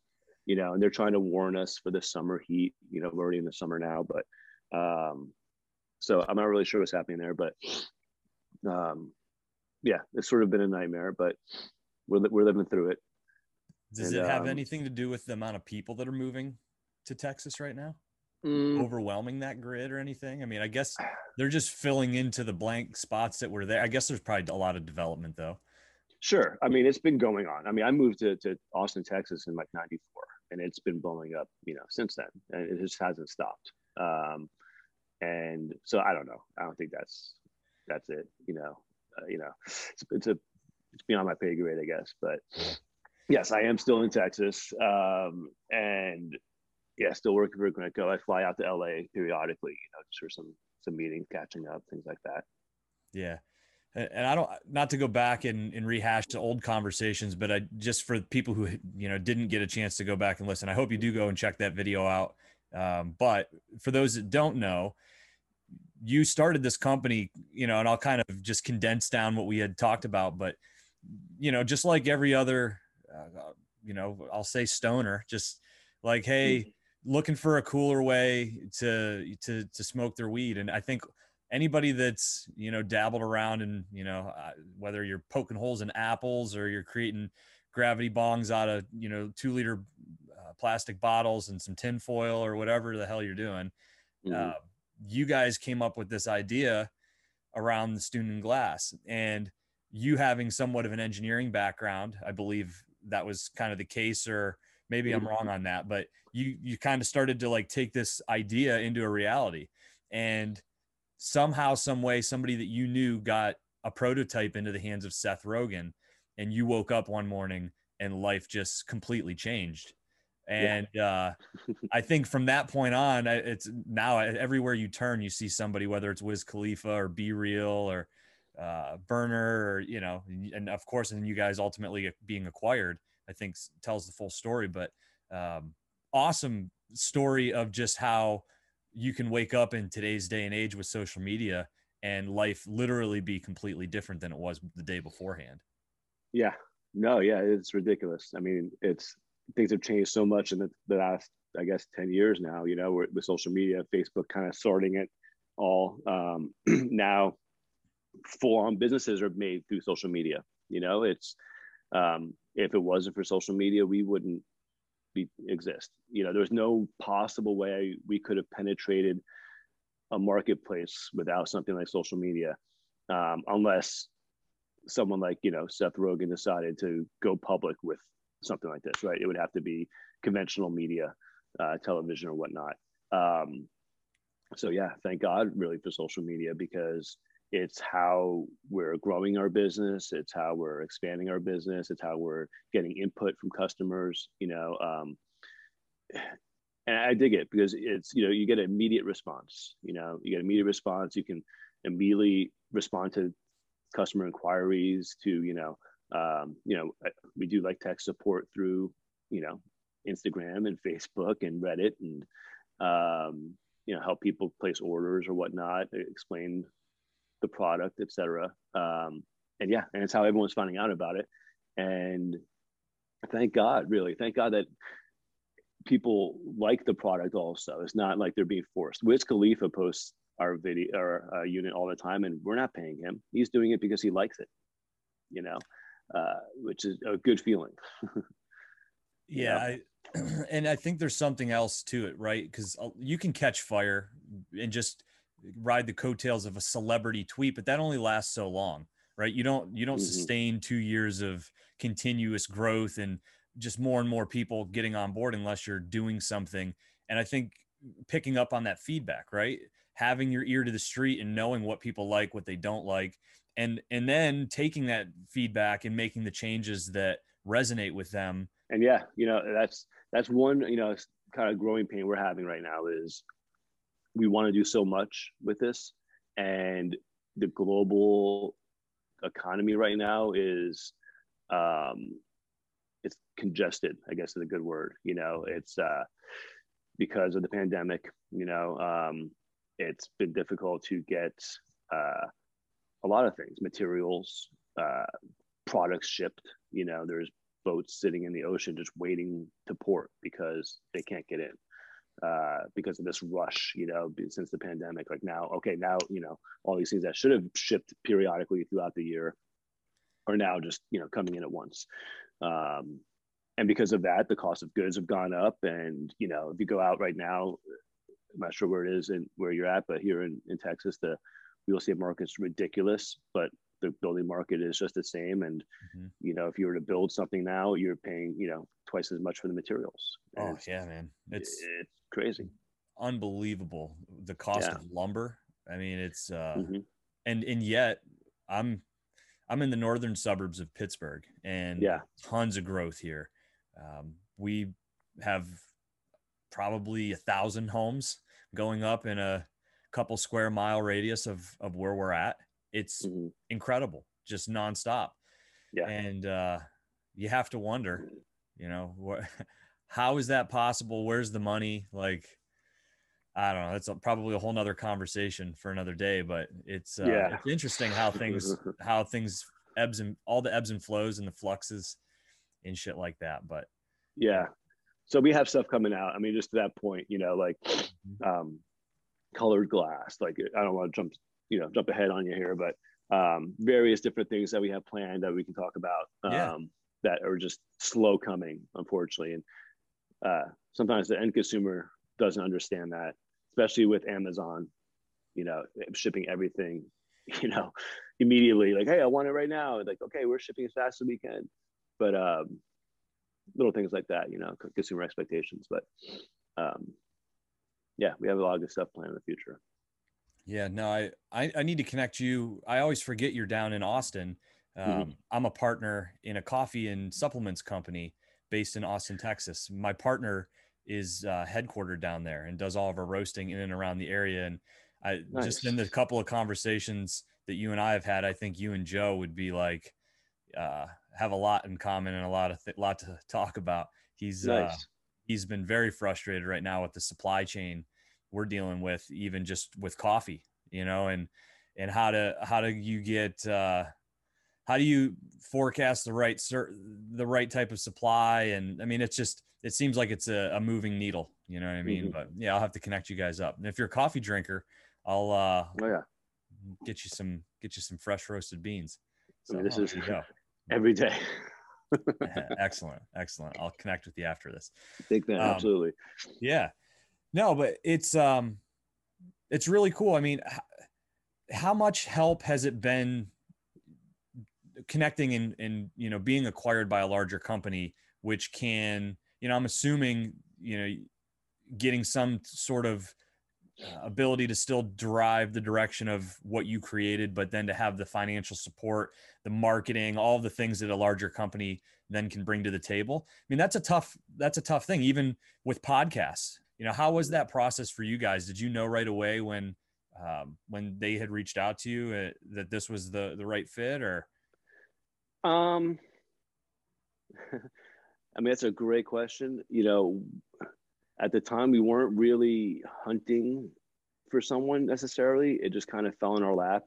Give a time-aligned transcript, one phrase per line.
[0.46, 0.72] you know.
[0.72, 2.74] And they're trying to warn us for the summer heat.
[2.90, 5.32] You know, we're already in the summer now, but um,
[6.00, 7.34] so I'm not really sure what's happening there.
[7.34, 7.54] But
[8.68, 9.12] um,
[9.82, 11.36] yeah, it's sort of been a nightmare, but
[12.08, 12.98] we're we're living through it.
[13.92, 16.12] Does and, it have um, anything to do with the amount of people that are
[16.12, 16.58] moving
[17.06, 17.94] to Texas right now?
[18.44, 20.42] Mm, Overwhelming that grid or anything?
[20.42, 20.94] I mean, I guess
[21.38, 23.82] they're just filling into the blank spots that were there.
[23.82, 25.58] I guess there's probably a lot of development though.
[26.20, 26.58] Sure.
[26.62, 27.66] I mean, it's been going on.
[27.66, 31.34] I mean, I moved to, to Austin, Texas in like 94 and it's been blowing
[31.34, 33.72] up, you know, since then and it just hasn't stopped.
[33.98, 34.48] Um,
[35.20, 36.42] and so I don't know.
[36.58, 37.34] I don't think that's,
[37.88, 38.78] that's it, you know,
[39.18, 40.38] uh, you know, it's, it's a,
[40.92, 42.40] it's beyond my pay grade, I guess, but
[43.28, 46.36] Yes, I am still in Texas, um, and
[46.98, 48.08] yeah, still working for Grenco.
[48.08, 51.82] I fly out to LA periodically, you know, just for some some meetings, catching up,
[51.90, 52.44] things like that.
[53.12, 53.38] Yeah,
[53.94, 57.62] and I don't not to go back and, and rehash the old conversations, but I
[57.78, 60.68] just for people who you know didn't get a chance to go back and listen,
[60.68, 62.34] I hope you do go and check that video out.
[62.74, 63.48] Um, but
[63.80, 64.94] for those that don't know,
[66.02, 69.58] you started this company, you know, and I'll kind of just condense down what we
[69.58, 70.56] had talked about, but
[71.38, 72.80] you know, just like every other
[73.14, 73.52] uh,
[73.84, 75.60] you know, I'll say stoner, just
[76.02, 76.70] like, hey, mm-hmm.
[77.04, 80.56] Looking for a cooler way to to to smoke their weed.
[80.56, 81.02] And I think
[81.54, 85.90] anybody that's you know dabbled around and you know uh, whether you're poking holes in
[85.94, 87.30] apples or you're creating
[87.72, 89.80] gravity bongs out of you know two liter
[90.32, 93.70] uh, plastic bottles and some tin foil or whatever the hell you're doing
[94.26, 94.34] mm-hmm.
[94.34, 94.54] uh,
[95.06, 96.90] you guys came up with this idea
[97.56, 99.50] around the Stundenglass and
[99.92, 104.26] you having somewhat of an engineering background i believe that was kind of the case
[104.26, 104.58] or
[104.90, 108.20] maybe i'm wrong on that but you you kind of started to like take this
[108.28, 109.68] idea into a reality.
[110.10, 110.60] And
[111.16, 115.44] somehow some way somebody that you knew got a prototype into the hands of seth
[115.44, 115.92] rogen
[116.36, 119.94] and you woke up one morning and life just completely changed.
[120.48, 121.32] And yeah.
[121.68, 125.86] uh, I think from that point on, it's now everywhere you turn, you see somebody,
[125.86, 128.08] whether it's Wiz Khalifa or B-Real or
[128.60, 133.32] uh, Berner, or you know, and of course, and you guys ultimately being acquired, I
[133.32, 134.68] think tells the full story.
[134.68, 134.90] But
[135.32, 135.74] um,
[136.12, 138.42] awesome story of just how
[138.92, 141.66] you can wake up in today's day and age with social media
[142.02, 145.60] and life literally be completely different than it was the day beforehand.
[146.32, 146.52] Yeah,
[146.92, 148.30] no, yeah, it's ridiculous.
[148.36, 149.16] I mean, it's
[149.56, 152.76] things have changed so much in the, the last, I guess, 10 years now, you
[152.76, 155.08] know, with social media, Facebook kind of sorting it
[155.56, 155.98] all.
[156.06, 157.34] Um, now
[158.40, 160.42] full on businesses are made through social media.
[160.68, 161.36] You know, it's
[161.92, 164.42] um, if it wasn't for social media, we wouldn't
[165.14, 165.90] be exist.
[166.10, 169.20] You know, there's no possible way we could have penetrated
[170.10, 172.56] a marketplace without something like social media,
[173.08, 174.08] um, unless
[174.86, 177.98] someone like you know Seth Rogen decided to go public with
[178.42, 179.20] something like this, right?
[179.20, 179.88] It would have to be
[180.22, 181.14] conventional media,
[181.58, 182.74] uh, television or whatnot.
[183.12, 183.68] Um,
[184.56, 187.16] so yeah, thank God really for social media because
[187.54, 192.46] it's how we're growing our business it's how we're expanding our business it's how we're
[192.72, 195.16] getting input from customers you know um,
[196.88, 200.18] and i dig it because it's you know you get an immediate response you know
[200.24, 201.44] you get immediate response you can
[201.84, 203.32] immediately respond to
[203.94, 205.78] customer inquiries to you know
[206.12, 206.90] um, you know
[207.36, 208.92] we do like tech support through
[209.30, 209.60] you know
[210.08, 212.24] instagram and facebook and reddit and
[212.80, 213.54] um,
[213.86, 216.64] you know help people place orders or whatnot explain
[217.44, 218.50] the product, etc.
[218.74, 219.22] Um,
[219.60, 221.26] and yeah, and it's how everyone's finding out about it.
[221.76, 222.36] And
[223.30, 224.64] thank God, really, thank God that
[225.86, 227.34] people like the product.
[227.34, 229.02] Also, it's not like they're being forced.
[229.02, 232.98] Wiz Khalifa posts our video or uh, unit all the time, and we're not paying
[233.02, 233.22] him.
[233.32, 234.48] He's doing it because he likes it.
[235.30, 235.58] You know,
[236.14, 237.72] uh, which is a good feeling.
[239.28, 239.80] yeah, I,
[240.50, 242.44] and I think there's something else to it, right?
[242.44, 244.08] Because uh, you can catch fire
[244.58, 245.04] and just
[245.62, 248.86] ride the coattails of a celebrity tweet, but that only lasts so long,
[249.16, 249.32] right?
[249.32, 250.04] You don't you don't mm-hmm.
[250.04, 253.18] sustain two years of continuous growth and
[253.58, 256.74] just more and more people getting on board unless you're doing something.
[257.08, 257.52] And I think
[258.08, 259.58] picking up on that feedback, right?
[259.94, 263.16] Having your ear to the street and knowing what people like, what they don't like,
[263.56, 268.48] and and then taking that feedback and making the changes that resonate with them.
[268.70, 270.96] And yeah, you know, that's that's one, you know,
[271.34, 273.22] kind of growing pain we're having right now is
[274.14, 275.92] we want to do so much with this.
[276.36, 276.96] And
[277.36, 278.54] the global
[279.22, 280.92] economy right now is
[281.50, 282.10] um
[283.02, 286.04] it's congested i guess is a good word you know it's uh
[286.98, 289.30] because of the pandemic you know um
[289.78, 291.32] it's been difficult to get
[291.92, 292.26] uh
[293.04, 294.48] a lot of things materials
[294.80, 295.04] uh
[295.66, 297.30] products shipped you know there's
[297.64, 301.52] boats sitting in the ocean just waiting to port because they can't get in
[302.22, 305.10] uh, because of this rush, you know, since the pandemic.
[305.10, 308.94] Like now, okay, now, you know, all these things that should have shipped periodically throughout
[308.94, 309.34] the year
[310.26, 311.86] are now just, you know, coming in at once.
[312.40, 313.00] Um,
[313.56, 315.58] and because of that, the cost of goods have gone up.
[315.62, 317.56] And, you know, if you go out right now,
[318.34, 320.98] I'm not sure where it is and where you're at, but here in, in Texas,
[321.00, 321.16] the
[321.68, 323.50] real estate market's ridiculous, but
[323.84, 325.42] the building market is just the same.
[325.42, 325.62] And,
[325.96, 326.06] mm-hmm.
[326.20, 329.20] you know, if you were to build something now, you're paying, you know, twice as
[329.20, 330.18] much for the materials.
[330.38, 331.10] Oh, yeah, man.
[331.30, 332.48] It's, it's crazy.
[333.00, 333.96] Unbelievable.
[334.24, 334.76] The cost yeah.
[334.76, 335.38] of lumber.
[335.72, 336.78] I mean, it's, uh, mm-hmm.
[337.26, 338.00] and, and yet
[338.48, 338.82] I'm,
[339.48, 343.28] I'm in the northern suburbs of Pittsburgh and yeah, tons of growth here.
[343.78, 344.68] Um, we
[345.22, 345.46] have
[346.50, 348.18] probably a thousand homes
[348.54, 349.46] going up in a
[349.92, 352.36] couple square mile radius of, of where we're at.
[352.74, 353.28] It's mm-hmm.
[353.48, 355.10] incredible, just nonstop.
[355.72, 355.88] Yeah.
[355.88, 356.58] And, uh,
[357.14, 358.12] you have to wonder,
[358.58, 359.20] you know, what,
[359.88, 361.06] how is that possible?
[361.06, 361.86] Where's the money?
[361.92, 362.26] Like,
[363.36, 363.72] I don't know.
[363.72, 367.34] That's a, probably a whole nother conversation for another day, but it's, uh, yeah.
[367.34, 371.32] it's interesting how things, how things ebbs and all the ebbs and flows and the
[371.32, 371.96] fluxes
[372.64, 373.46] and shit like that.
[373.46, 373.66] But
[374.16, 374.46] yeah.
[375.06, 376.14] So we have stuff coming out.
[376.16, 378.28] I mean, just to that point, you know, like, mm-hmm.
[378.28, 378.58] um,
[379.34, 381.12] colored glass, like I don't want to jump,
[381.50, 382.74] you know, jump ahead on you here, but,
[383.14, 386.56] um, various different things that we have planned that we can talk about, um, yeah.
[387.02, 389.34] that are just slow coming, unfortunately.
[389.34, 389.42] And,
[390.24, 393.14] uh, sometimes the end consumer doesn't understand that,
[393.50, 394.68] especially with Amazon,
[395.34, 395.62] you know,
[395.94, 396.84] shipping everything,
[397.42, 397.72] you know,
[398.20, 399.78] immediately like, hey, I want it right now.
[399.78, 401.48] Like, okay, we're shipping as fast as we can.
[401.98, 402.58] But um,
[403.56, 405.66] little things like that, you know, consumer expectations.
[405.68, 405.84] But
[406.56, 406.92] um,
[407.98, 409.60] yeah, we have a lot of good stuff planned in the future.
[410.46, 412.60] Yeah, no, I, I, I need to connect you.
[412.66, 414.36] I always forget you're down in Austin.
[414.78, 414.90] Mm-hmm.
[414.90, 415.10] Um, mm-hmm.
[415.30, 418.14] I'm a partner in a coffee and supplements company
[418.50, 419.70] based in Austin, Texas.
[419.70, 420.48] My partner
[420.86, 424.08] is uh, headquartered down there and does all of our roasting in and around the
[424.08, 424.46] area.
[424.46, 424.58] And
[425.04, 425.44] I nice.
[425.44, 428.72] just in the couple of conversations that you and I have had, I think you
[428.72, 429.94] and Joe would be like
[430.56, 430.86] uh,
[431.16, 433.86] have a lot in common and a lot of th- lot to talk about.
[434.16, 434.72] He's uh, nice.
[434.72, 434.76] uh,
[435.24, 437.84] he's been very frustrated right now with the supply chain
[438.34, 441.28] we're dealing with, even just with coffee, you know, and
[441.76, 443.84] and how to how do you get uh,
[444.64, 446.40] how do you forecast the right
[447.12, 450.50] the right type of supply and i mean it's just it seems like it's a,
[450.54, 452.12] a moving needle you know what i mean mm-hmm.
[452.12, 454.64] but yeah i'll have to connect you guys up and if you're a coffee drinker
[455.06, 456.00] i'll uh oh, yeah.
[456.84, 458.98] get you some get you some fresh roasted beans
[459.44, 459.94] so I mean, this is
[460.70, 461.14] every day
[462.58, 463.56] excellent, excellent.
[463.60, 464.70] I'll connect with you after this.
[465.08, 465.92] Big fan, um, absolutely.
[466.40, 466.70] Yeah,
[467.34, 468.58] no, but it's um,
[469.50, 470.14] it's really cool.
[470.14, 470.40] I mean,
[471.52, 473.26] how much help has it been
[474.86, 479.56] connecting and and you know being acquired by a larger company, which can you know
[479.56, 480.94] I'm assuming you know
[481.76, 483.12] getting some sort of
[483.82, 487.96] uh, ability to still drive the direction of what you created, but then to have
[487.98, 489.10] the financial support,
[489.42, 493.26] the marketing, all the things that a larger company then can bring to the table.
[493.28, 496.58] I mean, that's a tough that's a tough thing, even with podcasts.
[496.78, 498.46] You know, how was that process for you guys?
[498.46, 499.76] Did you know right away when
[500.20, 503.68] um, when they had reached out to you uh, that this was the the right
[503.68, 504.26] fit, or?
[505.44, 505.98] Um,
[507.52, 509.62] I mean, that's a great question.
[509.68, 510.22] You know,
[511.20, 513.70] at the time we weren't really hunting
[514.30, 516.82] for someone necessarily it just kind of fell in our lap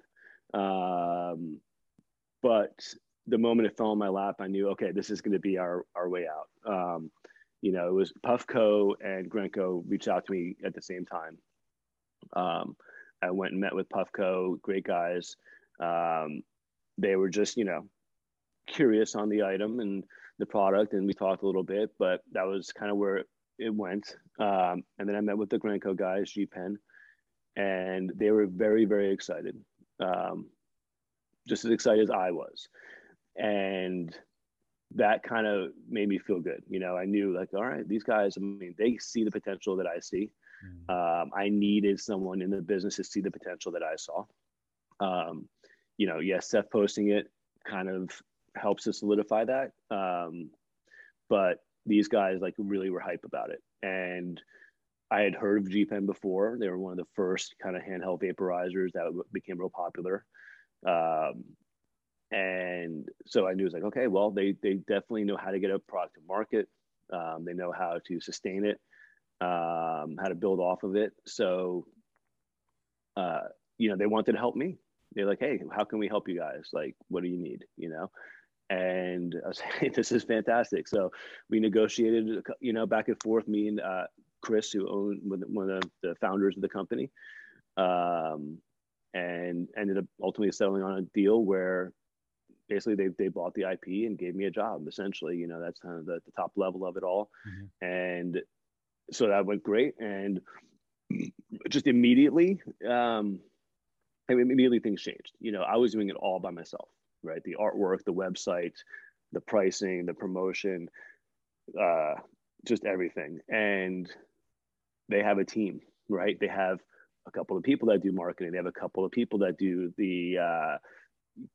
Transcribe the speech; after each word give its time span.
um, 0.53 1.60
but 2.41 2.74
the 3.27 3.38
moment 3.38 3.67
it 3.67 3.77
fell 3.77 3.91
in 3.94 4.00
my 4.00 4.08
lap 4.08 4.36
i 4.39 4.48
knew 4.48 4.70
okay 4.70 4.91
this 4.91 5.10
is 5.10 5.22
going 5.22 5.34
to 5.34 5.39
be 5.39 5.58
our 5.58 5.86
our 5.96 6.10
way 6.10 6.25
out 6.27 6.72
um, 6.72 7.12
you 7.61 7.71
know 7.71 7.87
it 7.87 7.93
was 7.93 8.13
puffco 8.25 8.93
and 9.01 9.29
grenco 9.29 9.83
reached 9.87 10.07
out 10.07 10.25
to 10.25 10.31
me 10.31 10.55
at 10.65 10.73
the 10.73 10.81
same 10.81 11.05
time 11.05 11.37
um, 12.35 12.75
i 13.21 13.31
went 13.31 13.51
and 13.51 13.61
met 13.61 13.75
with 13.75 13.89
puffco 13.89 14.59
great 14.61 14.85
guys 14.85 15.35
um, 15.79 16.41
they 16.97 17.15
were 17.15 17.29
just 17.29 17.57
you 17.57 17.65
know 17.65 17.85
curious 18.67 19.15
on 19.15 19.29
the 19.29 19.43
item 19.43 19.79
and 19.79 20.03
the 20.39 20.45
product 20.45 20.93
and 20.93 21.07
we 21.07 21.13
talked 21.13 21.43
a 21.43 21.45
little 21.45 21.63
bit 21.63 21.89
but 21.97 22.21
that 22.31 22.45
was 22.45 22.71
kind 22.71 22.91
of 22.91 22.97
where 22.97 23.23
it 23.59 23.73
went. 23.73 24.15
Um, 24.39 24.83
and 24.97 25.07
then 25.07 25.15
I 25.15 25.21
met 25.21 25.37
with 25.37 25.49
the 25.49 25.57
Grenco 25.57 25.95
guys, 25.95 26.31
G 26.31 26.45
Pen, 26.45 26.77
and 27.55 28.11
they 28.15 28.31
were 28.31 28.47
very, 28.47 28.85
very 28.85 29.11
excited. 29.11 29.57
Um, 29.99 30.47
just 31.47 31.65
as 31.65 31.71
excited 31.71 32.03
as 32.03 32.11
I 32.11 32.31
was. 32.31 32.67
And 33.35 34.15
that 34.96 35.24
kind 35.24 35.46
of 35.46 35.72
made 35.89 36.08
me 36.08 36.17
feel 36.17 36.39
good. 36.39 36.63
You 36.70 36.79
know, 36.79 36.96
I 36.96 37.06
knew 37.06 37.36
like, 37.38 37.53
all 37.53 37.65
right, 37.65 37.88
these 37.88 38.03
guys, 38.03 38.38
I 38.38 38.41
mean, 38.41 38.74
they 38.77 38.98
see 38.98 39.24
the 39.24 39.32
potential 39.32 39.75
that 39.77 39.88
I 39.88 40.00
see. 40.00 40.29
Mm. 40.89 41.22
Um, 41.24 41.32
I 41.36 41.50
needed 41.50 42.00
someone 42.00 42.41
in 42.41 42.50
the 42.50 42.62
business 42.62 42.96
to 42.96 43.03
see 43.03 43.22
the 43.22 43.32
potential 43.32 43.72
that 43.74 43.84
I 43.84 43.96
saw. 43.98 44.25
Um, 45.00 45.48
you 45.98 46.08
know, 46.08 46.20
yes, 46.20 46.50
Seth 46.50 46.72
posting 46.72 47.10
it 47.10 47.29
kind 47.65 47.89
of 47.89 48.10
helps 48.56 48.86
to 48.86 48.94
solidify 48.94 49.46
that. 49.46 49.72
Um, 49.91 50.51
but 51.29 51.60
these 51.86 52.08
guys 52.08 52.39
like 52.41 52.56
really 52.58 52.89
were 52.89 53.00
hype 53.00 53.25
about 53.25 53.51
it. 53.51 53.62
And 53.84 54.41
I 55.12 55.22
had 55.22 55.36
heard 55.36 55.60
of 55.60 55.70
G 55.70 55.86
Pen 55.86 56.06
before. 56.06 56.58
They 56.60 56.70
were 56.70 56.79
one 56.79 56.94
of 56.94 56.98
the 56.98 57.12
first 57.13 57.56
kind 57.62 57.75
of 57.75 57.84
handheld 57.84 58.22
vaporizers 58.22 58.91
that 58.94 59.12
became 59.32 59.60
real 59.60 59.70
popular. 59.70 60.25
Um, 60.86 61.44
and 62.31 63.07
so 63.25 63.48
I 63.48 63.53
knew 63.53 63.63
it 63.63 63.65
was 63.65 63.74
like, 63.74 63.84
okay, 63.84 64.07
well, 64.07 64.31
they 64.31 64.55
they 64.62 64.75
definitely 64.75 65.24
know 65.24 65.38
how 65.38 65.51
to 65.51 65.60
get 65.60 65.72
a 65.72 65.79
product 65.79 66.15
to 66.15 66.22
market. 66.27 66.67
Um, 67.12 67.46
they 67.46 67.53
know 67.53 67.72
how 67.72 68.00
to 68.05 68.19
sustain 68.19 68.65
it, 68.65 68.79
um, 69.39 70.17
how 70.19 70.27
to 70.27 70.36
build 70.36 70.60
off 70.60 70.84
of 70.84 70.96
it. 70.96 71.13
So, 71.25 71.86
uh, 73.15 73.43
you 73.77 73.89
know, 73.89 73.96
they 73.96 74.07
wanted 74.07 74.34
to 74.34 74.38
help 74.38 74.55
me. 74.55 74.75
They're 75.13 75.25
like, 75.25 75.39
hey, 75.39 75.62
how 75.72 75.86
can 75.86 76.00
we 76.00 76.10
help 76.10 76.27
you 76.27 76.38
guys? 76.38 76.67
Like, 76.74 76.96
what 77.07 77.24
do 77.24 77.29
you 77.29 77.38
need? 77.38 77.63
You 77.77 77.89
know, 77.89 78.12
and 78.69 79.34
I 79.43 79.48
was 79.48 79.62
like, 79.81 79.94
this 79.94 80.11
is 80.11 80.24
fantastic. 80.24 80.87
So 80.87 81.11
we 81.50 81.59
negotiated, 81.59 82.44
you 82.59 82.74
know, 82.74 82.85
back 82.85 83.07
and 83.07 83.22
forth. 83.24 83.48
Me 83.48 83.70
and 83.70 83.79
uh, 83.79 84.07
Chris, 84.42 84.72
who 84.72 84.90
owned 84.90 85.22
one 85.24 85.70
of 85.70 85.83
the 86.03 86.16
founders 86.20 86.55
of 86.57 86.61
the 86.61 86.70
company, 86.70 87.09
um, 87.77 88.57
and 89.13 89.70
ended 89.77 89.98
up 89.98 90.05
ultimately 90.22 90.51
settling 90.51 90.83
on 90.83 90.98
a 90.98 91.01
deal 91.13 91.44
where 91.44 91.94
basically 92.70 92.96
they, 92.96 93.10
they 93.18 93.27
bought 93.30 93.53
the 93.53 93.70
IP 93.72 94.08
and 94.08 94.18
gave 94.18 94.36
me 94.36 94.46
a 94.46 94.51
job. 94.51 94.88
Essentially, 94.88 95.38
you 95.38 95.48
know, 95.48 95.60
that's 95.60 95.80
kind 95.80 95.98
of 95.98 96.06
the, 96.06 96.20
the 96.25 96.32
top 96.36 96.51
level 96.56 96.86
of 96.86 96.98
it 96.98 97.03
all, 97.03 97.30
mm-hmm. 97.48 97.86
and 97.86 98.42
so 99.12 99.27
that 99.27 99.46
went 99.46 99.64
great. 99.64 99.96
And 100.00 100.42
just 101.70 101.88
immediately, 101.88 102.62
um, 102.86 103.40
I 104.30 104.34
mean, 104.34 104.51
immediately 104.51 104.80
things 104.80 105.01
changed. 105.01 105.32
You 105.40 105.53
know, 105.53 105.62
I 105.62 105.77
was 105.77 105.94
doing 105.94 106.10
it 106.10 106.16
all 106.18 106.40
by 106.40 106.51
myself 106.51 106.90
right? 107.24 107.44
The 107.44 107.58
artwork, 107.60 108.03
the 108.06 108.14
website, 108.14 108.74
the 109.32 109.42
pricing, 109.42 110.06
the 110.06 110.14
promotion, 110.14 110.90
uh, 111.80 112.16
just 112.66 112.86
everything. 112.86 113.40
And 113.50 114.10
they 115.10 115.22
have 115.22 115.38
a 115.38 115.46
team, 115.46 115.82
right? 116.10 116.40
They 116.40 116.48
have 116.48 116.80
a 117.27 117.32
couple 117.32 117.58
of 117.58 117.64
people 117.64 117.90
that 117.90 118.01
do 118.01 118.12
marketing. 118.12 118.51
They 118.51 118.58
have 118.58 118.66
a 118.66 118.72
couple 118.72 119.06
of 119.06 119.12
people 119.12 119.40
that 119.40 119.58
do 119.58 119.94
the 119.98 120.38
uh, 120.40 120.77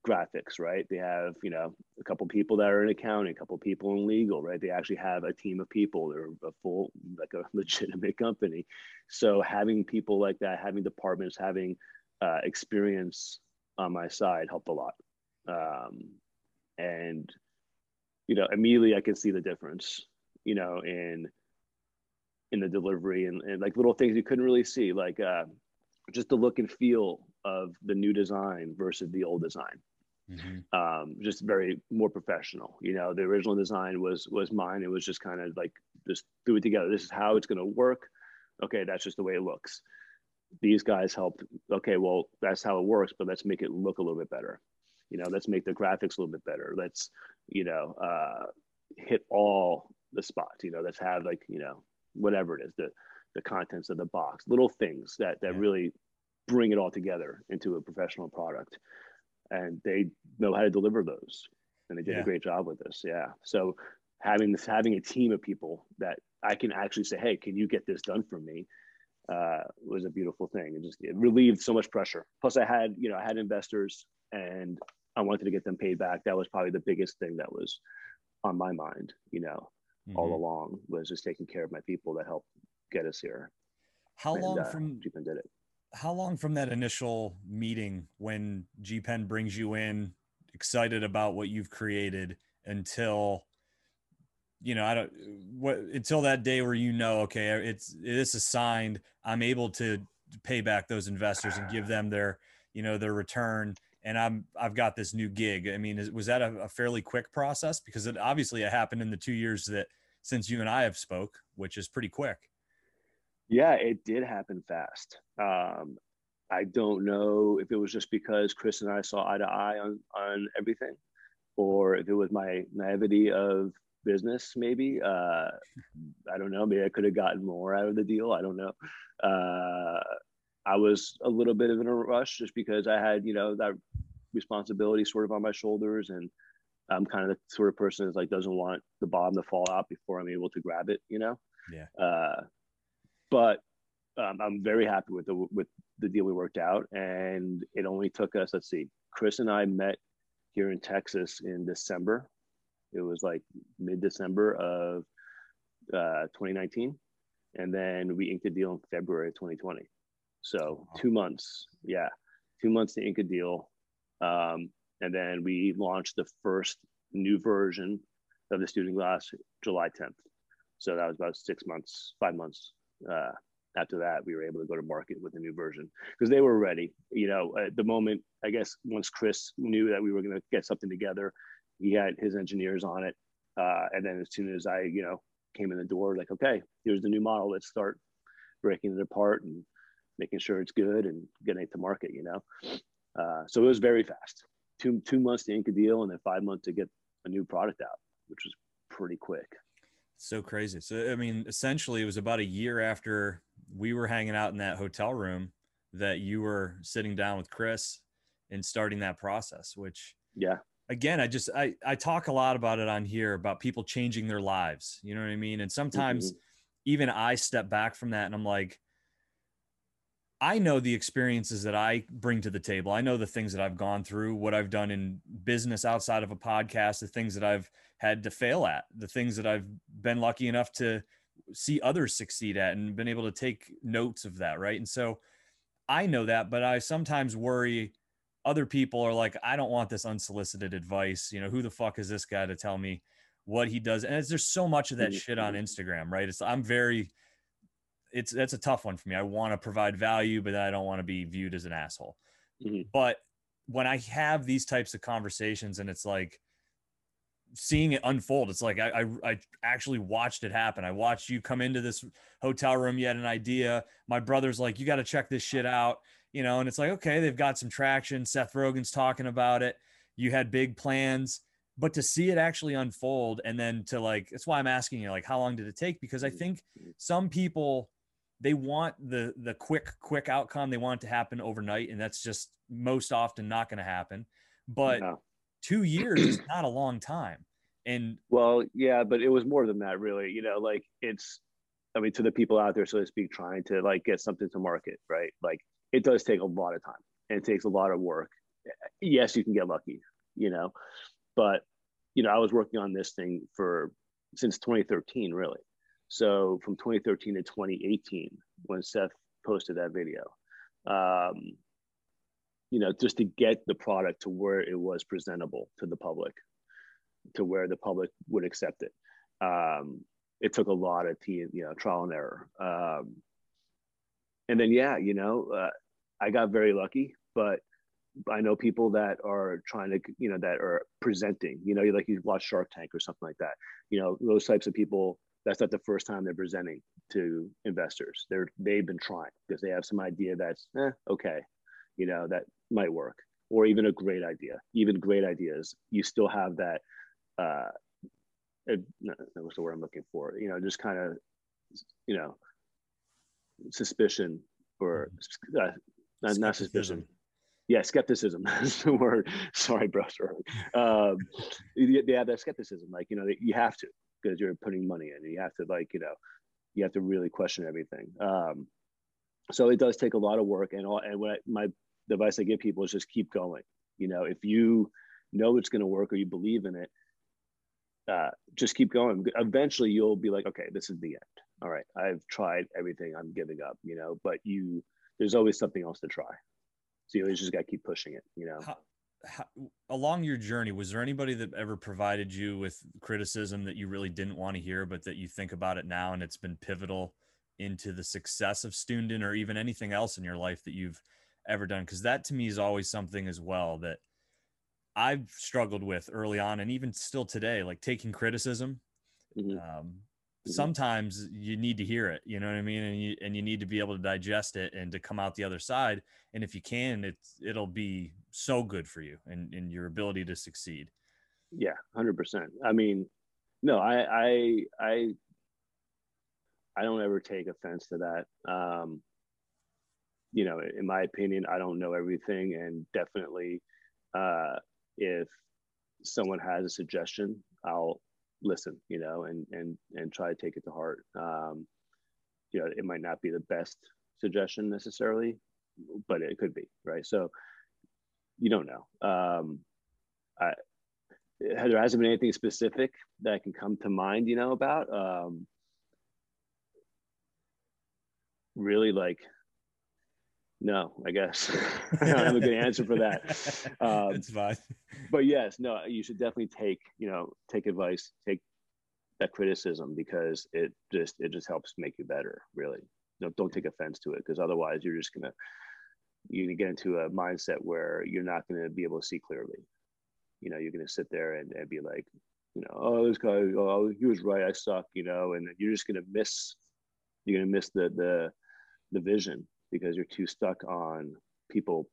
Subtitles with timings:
[0.07, 0.87] graphics, right?
[0.89, 4.07] They have, you know, a couple people that are in accounting, a couple people in
[4.07, 4.61] legal, right?
[4.61, 6.09] They actually have a team of people.
[6.09, 8.67] They're a full, like a legitimate company.
[9.09, 11.77] So having people like that, having departments, having
[12.21, 13.41] uh, experience
[13.79, 14.95] on my side helped a lot
[15.49, 16.11] um,
[16.79, 17.31] and
[18.29, 20.03] you know immediately I can see the difference,
[20.45, 21.29] you know, in
[22.53, 25.45] in the delivery and, and like little things you couldn't really see, like uh,
[26.13, 29.79] just the look and feel of the new design versus the old design.
[30.31, 30.79] Mm-hmm.
[30.79, 32.79] Um, just very more professional.
[32.81, 34.83] You know, the original design was was mine.
[34.83, 35.73] It was just kind of like
[36.09, 36.89] just do it together.
[36.89, 38.09] This is how it's going to work.
[38.63, 39.83] Okay, that's just the way it looks.
[40.61, 41.43] These guys helped.
[41.73, 44.61] Okay, well, that's how it works, but let's make it look a little bit better
[45.13, 47.11] you know let's make the graphics a little bit better let's
[47.49, 48.47] you know uh,
[48.97, 51.83] hit all the spots you know let's have like you know
[52.15, 52.89] whatever it is the
[53.35, 55.61] the contents of the box little things that that yeah.
[55.61, 55.93] really
[56.49, 58.79] bring it all together into a professional product
[59.51, 60.07] and they
[60.39, 61.45] know how to deliver those
[61.89, 62.21] and they did yeah.
[62.21, 63.75] a great job with this yeah so
[64.21, 67.69] having this having a team of people that i can actually say hey can you
[67.69, 68.67] get this done for me
[69.33, 72.95] uh, was a beautiful thing It just it relieved so much pressure plus i had
[72.99, 74.79] you know i had investors and
[75.17, 76.25] I wanted to get them paid back.
[76.25, 77.81] That was probably the biggest thing that was
[78.45, 79.71] on my mind, you know,
[80.09, 80.17] mm-hmm.
[80.17, 82.47] all along was just taking care of my people that helped
[82.91, 83.51] get us here.
[84.17, 85.51] How and, long uh, from did it?
[85.95, 90.13] How long from that initial meeting when G Pen brings you in,
[90.55, 93.45] excited about what you've created until
[94.65, 95.13] you know, I don't
[95.59, 99.01] what until that day where you know, okay, it's this is signed.
[99.25, 99.99] I'm able to
[100.45, 102.39] pay back those investors and give them their,
[102.73, 103.75] you know, their return
[104.05, 105.69] and I'm I've got this new gig.
[105.69, 107.81] I mean, is, was that a, a, fairly quick process?
[107.81, 109.89] Because it obviously it happened in the two years that
[110.23, 112.39] since you and I have spoke, which is pretty quick.
[113.53, 115.19] Yeah, it did happen fast.
[115.39, 115.99] Um,
[116.51, 119.79] I don't know if it was just because Chris and I saw eye to eye
[119.79, 120.97] on on everything,
[121.59, 123.73] or if it was my naivety of
[124.05, 125.01] business, maybe.
[125.05, 125.51] Uh,
[126.33, 126.65] I don't know.
[126.65, 128.33] Maybe I could have gotten more out of the deal.
[128.33, 128.73] I don't know.
[129.23, 130.01] Uh,
[130.65, 133.55] I was a little bit of in a rush just because I had, you know,
[133.57, 133.73] that
[134.33, 136.09] responsibility sort of on my shoulders.
[136.09, 136.31] And
[136.91, 139.67] I'm kind of the sort of person that like doesn't want the bomb to fall
[139.71, 141.39] out before I'm able to grab it, you know?
[141.73, 141.87] Yeah.
[142.03, 142.43] Uh,
[143.33, 143.61] but
[144.19, 145.67] um, I'm very happy with the with
[145.99, 148.51] the deal we worked out, and it only took us.
[148.53, 149.97] Let's see, Chris and I met
[150.53, 152.29] here in Texas in December.
[152.93, 153.41] It was like
[153.79, 155.05] mid December of
[155.95, 156.95] uh, 2019,
[157.55, 159.81] and then we inked a deal in February of 2020.
[160.43, 162.09] So two months, yeah,
[162.61, 163.71] two months to ink a deal,
[164.21, 164.69] um,
[165.01, 166.77] and then we launched the first
[167.15, 167.99] new version
[168.51, 169.25] of the Stundenglass
[169.65, 170.13] July 10th.
[170.79, 172.73] So that was about six months, five months
[173.11, 173.33] uh,
[173.77, 176.41] after that, we were able to go to market with a new version because they
[176.41, 176.93] were ready.
[177.11, 180.43] You know, at the moment, I guess once Chris knew that we were going to
[180.53, 181.33] get something together,
[181.79, 183.17] he had his engineers on it.
[183.59, 185.21] Uh, and then as soon as I, you know,
[185.57, 187.51] came in the door, like, okay, here's the new model.
[187.51, 187.99] Let's start
[188.63, 189.65] breaking it apart and
[190.19, 192.11] making sure it's good and getting it to market.
[192.13, 192.71] You know,
[193.19, 194.45] uh, so it was very fast.
[194.79, 196.89] Two two months to ink a deal, and then five months to get
[197.25, 198.55] a new product out, which was
[198.91, 199.49] pretty quick.
[200.23, 200.81] So crazy.
[200.81, 203.43] So I mean, essentially, it was about a year after
[203.77, 205.51] we were hanging out in that hotel room
[205.95, 207.99] that you were sitting down with Chris
[208.49, 210.59] and starting that process, which yeah.
[210.89, 214.29] Again, I just I I talk a lot about it on here about people changing
[214.29, 215.01] their lives.
[215.03, 215.61] You know what I mean?
[215.61, 216.39] And sometimes mm-hmm.
[216.85, 218.79] even I step back from that and I'm like,
[220.43, 222.91] I know the experiences that I bring to the table.
[222.91, 226.33] I know the things that I've gone through, what I've done in business outside of
[226.33, 229.65] a podcast, the things that I've had to fail at, the things that I've
[230.03, 231.03] been lucky enough to
[231.53, 235.19] see others succeed at and been able to take notes of that right and so
[235.89, 237.93] i know that but i sometimes worry
[238.45, 241.99] other people are like i don't want this unsolicited advice you know who the fuck
[241.99, 243.03] is this guy to tell me
[243.45, 245.19] what he does and there's so much of that mm-hmm.
[245.19, 247.11] shit on instagram right it's i'm very
[248.13, 250.85] it's that's a tough one for me i want to provide value but i don't
[250.85, 252.17] want to be viewed as an asshole
[252.65, 252.83] mm-hmm.
[252.93, 253.17] but
[253.67, 256.39] when i have these types of conversations and it's like
[257.55, 258.51] seeing it unfold.
[258.51, 260.85] It's like I, I, I actually watched it happen.
[260.85, 262.05] I watched you come into this
[262.41, 262.99] hotel room.
[262.99, 263.85] You had an idea.
[264.09, 265.99] My brother's like, you got to check this shit out,
[266.33, 266.61] you know.
[266.61, 268.25] And it's like, okay, they've got some traction.
[268.25, 269.77] Seth Rogen's talking about it.
[270.17, 271.41] You had big plans,
[271.79, 275.11] but to see it actually unfold, and then to like, that's why I'm asking you,
[275.11, 276.01] like, how long did it take?
[276.01, 276.61] Because I think
[276.99, 277.89] some people
[278.43, 280.71] they want the the quick quick outcome.
[280.71, 284.27] They want it to happen overnight, and that's just most often not going to happen.
[284.69, 285.19] But no
[285.63, 287.45] two years is not a long time.
[287.87, 290.31] And well, yeah, but it was more than that, really.
[290.31, 291.41] You know, like it's,
[291.97, 294.49] I mean, to the people out there, so to speak, trying to like get something
[294.51, 295.33] to market, right?
[295.43, 295.61] Like
[295.93, 296.95] it does take a lot of time
[297.31, 298.31] and it takes a lot of work.
[299.01, 300.01] Yes, you can get lucky,
[300.37, 300.73] you know,
[301.35, 301.63] but
[302.15, 303.91] you know, I was working on this thing for
[304.37, 305.59] since 2013, really.
[306.13, 309.13] So from 2013 to 2018, when Seth
[309.47, 310.21] posted that video,
[310.87, 311.57] um,
[312.71, 316.35] you know, just to get the product to where it was presentable to the public,
[317.37, 318.93] to where the public would accept it.
[319.41, 320.03] Um,
[320.43, 322.47] it took a lot of tea, you know, trial and error.
[322.61, 323.17] Um,
[324.51, 325.71] and then, yeah, you know, uh,
[326.21, 327.61] I got very lucky, but
[328.31, 332.07] I know people that are trying to, you know, that are presenting, you know, like
[332.07, 333.55] you watch Shark Tank or something like that.
[333.89, 336.81] You know, those types of people, that's not the first time they're presenting
[337.13, 338.27] to investors.
[338.31, 341.41] They're, they've been trying because they have some idea that's, eh, okay,
[341.97, 343.17] you know, that might work,
[343.51, 344.61] or even a great idea.
[344.75, 346.81] Even great ideas, you still have that.
[347.39, 347.69] Uh,
[349.35, 350.35] what's the word I'm looking for?
[350.39, 351.19] You know, just kind of,
[352.07, 352.37] you know,
[353.71, 354.41] suspicion
[354.81, 355.11] or
[355.61, 355.71] uh,
[356.23, 357.05] not, not suspicion.
[357.69, 358.43] Yeah, skepticism.
[358.45, 359.29] That's the word.
[359.55, 360.03] Sorry, bro.
[360.09, 360.35] Sorry.
[360.75, 361.19] Um,
[361.77, 362.89] they have that skepticism.
[362.91, 363.87] Like, you know, you have to
[364.23, 365.29] because you're putting money in.
[365.29, 366.15] You have to, like, you know,
[366.75, 368.09] you have to really question everything.
[368.21, 368.67] Um,
[369.51, 370.73] so it does take a lot of work.
[370.73, 371.67] And all, and what I, my
[372.11, 373.63] advice I give people is just keep going.
[373.99, 374.91] You know, if you
[375.33, 376.91] know it's going to work or you believe in it,
[378.11, 379.27] uh, just keep going.
[379.37, 381.19] Eventually, you'll be like, okay, this is the end.
[381.63, 383.15] All right, I've tried everything.
[383.17, 383.79] I'm giving up.
[383.85, 384.83] You know, but you
[385.19, 386.25] there's always something else to try.
[387.07, 388.25] So you just got to keep pushing it.
[388.35, 388.59] You know.
[388.67, 388.79] How,
[389.25, 389.45] how,
[389.89, 394.09] along your journey, was there anybody that ever provided you with criticism that you really
[394.09, 397.15] didn't want to hear, but that you think about it now and it's been pivotal
[397.59, 401.01] into the success of Stunden or even anything else in your life that you've
[401.49, 403.99] ever done because that to me is always something as well that
[404.95, 408.81] I've struggled with early on and even still today, like taking criticism.
[409.37, 409.59] Mm-hmm.
[409.59, 409.95] Um.
[410.45, 413.43] Sometimes you need to hear it, you know what I mean, and you and you
[413.43, 416.03] need to be able to digest it and to come out the other side.
[416.35, 420.25] And if you can, it's it'll be so good for you and, and your ability
[420.25, 420.91] to succeed.
[421.53, 422.51] Yeah, hundred percent.
[422.65, 423.07] I mean,
[423.63, 425.15] no, I, I, I,
[426.77, 428.53] I don't ever take offense to that.
[428.53, 429.03] Um,
[430.33, 433.61] you know, in my opinion, I don't know everything, and definitely,
[434.15, 434.57] uh,
[434.97, 435.29] if
[436.03, 438.01] someone has a suggestion, I'll
[438.43, 438.81] listen.
[438.89, 441.05] You know, and and and try to take it to heart.
[441.15, 441.67] Um,
[442.53, 443.77] you know, it might not be the best
[444.21, 445.37] suggestion necessarily,
[446.09, 447.07] but it could be right.
[447.07, 447.31] So
[448.39, 449.09] you don't know.
[449.09, 449.61] Um,
[450.41, 450.53] I,
[451.41, 454.93] there hasn't been anything specific that can come to mind, you know, about.
[454.93, 455.47] Um,
[458.55, 459.19] really, like,
[460.63, 461.51] no, I guess
[462.01, 463.23] I don't have a good answer for that.
[463.81, 464.57] Um, That's fine.
[465.11, 468.41] But yes, no, you should definitely take, you know, take advice, take
[469.19, 472.43] that criticism because it just it just helps make you better.
[472.55, 472.81] Really,
[473.21, 475.33] don't don't take offense to it because otherwise you're just gonna
[476.29, 479.67] you're gonna get into a mindset where you're not gonna be able to see clearly
[480.43, 482.05] you know, you're going to sit there and, and be like,
[482.55, 485.73] you know, oh, this guy, oh, he was right, I suck, you know, and you're
[485.73, 486.57] just going to miss,
[487.25, 488.31] you're going to miss the, the,
[488.91, 491.15] the vision because you're too stuck on
[491.51, 491.89] people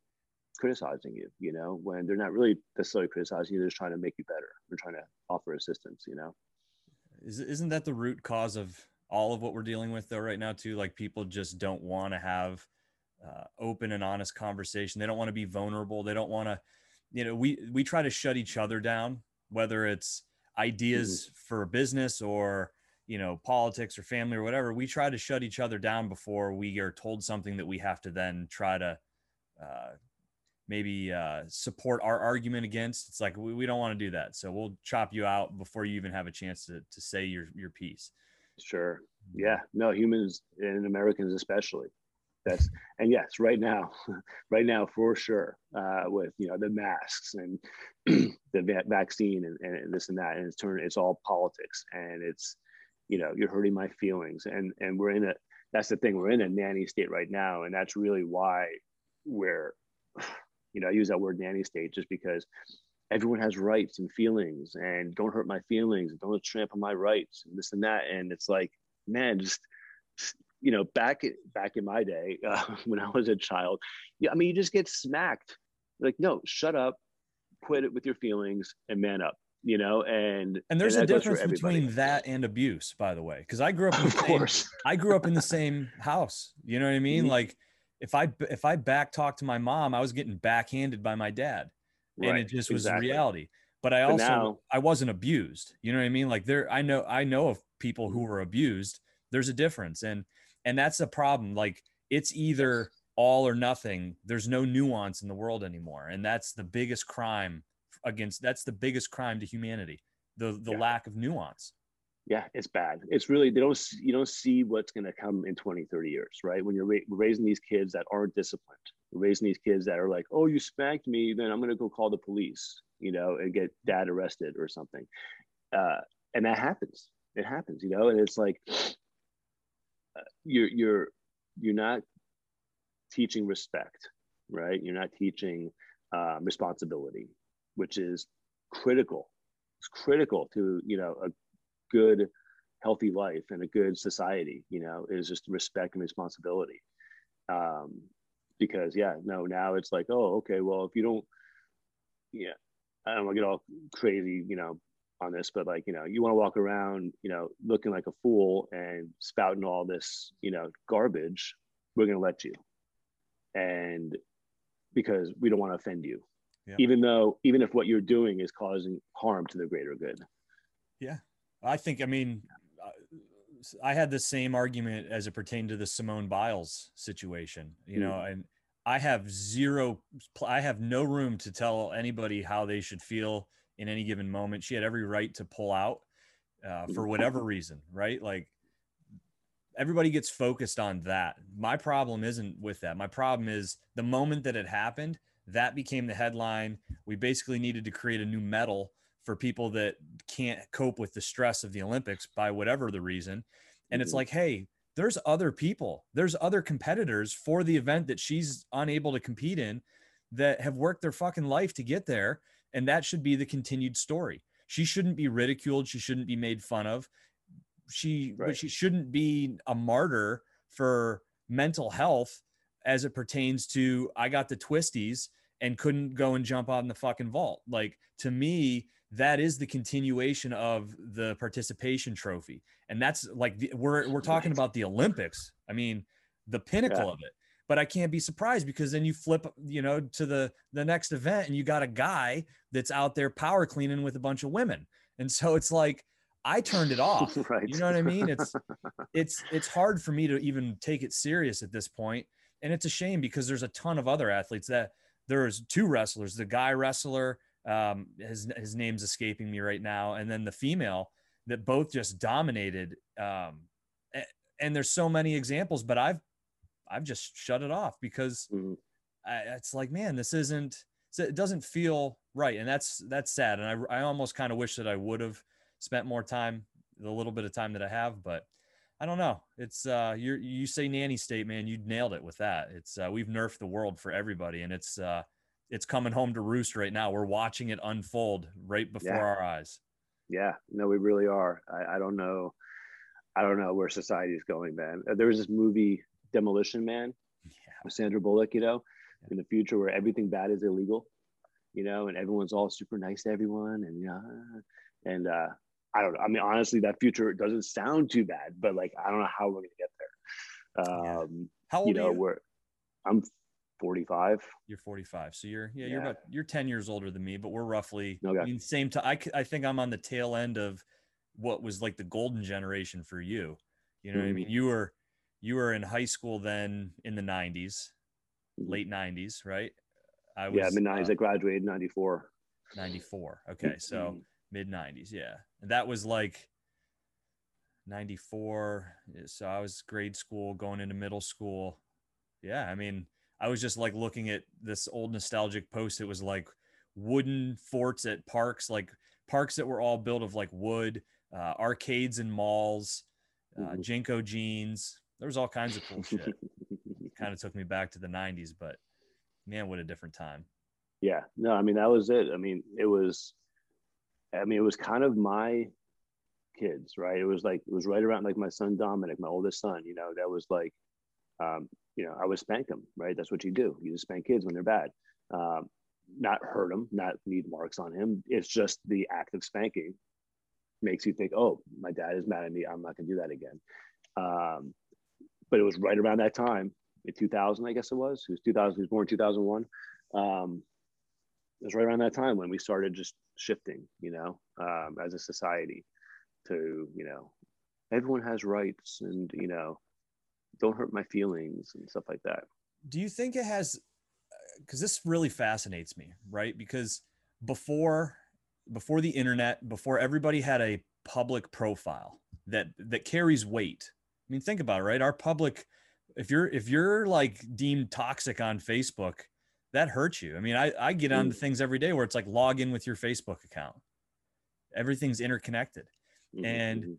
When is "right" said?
10.19-10.37, 43.39-43.59, 44.51-44.67, 57.11-57.29, 116.43-116.63, 134.49-134.81, 185.03-185.33, 187.91-188.21, 218.37-218.47, 247.49-247.67, 259.59-259.81, 272.33-272.57, 286.75-286.91, 288.67-288.91, 329.45-329.71, 366.97-367.19, 367.87-368.03, 372.97-373.15, 385.77-385.97, 391.73-391.85, 406.29-406.57, 414.83-415.01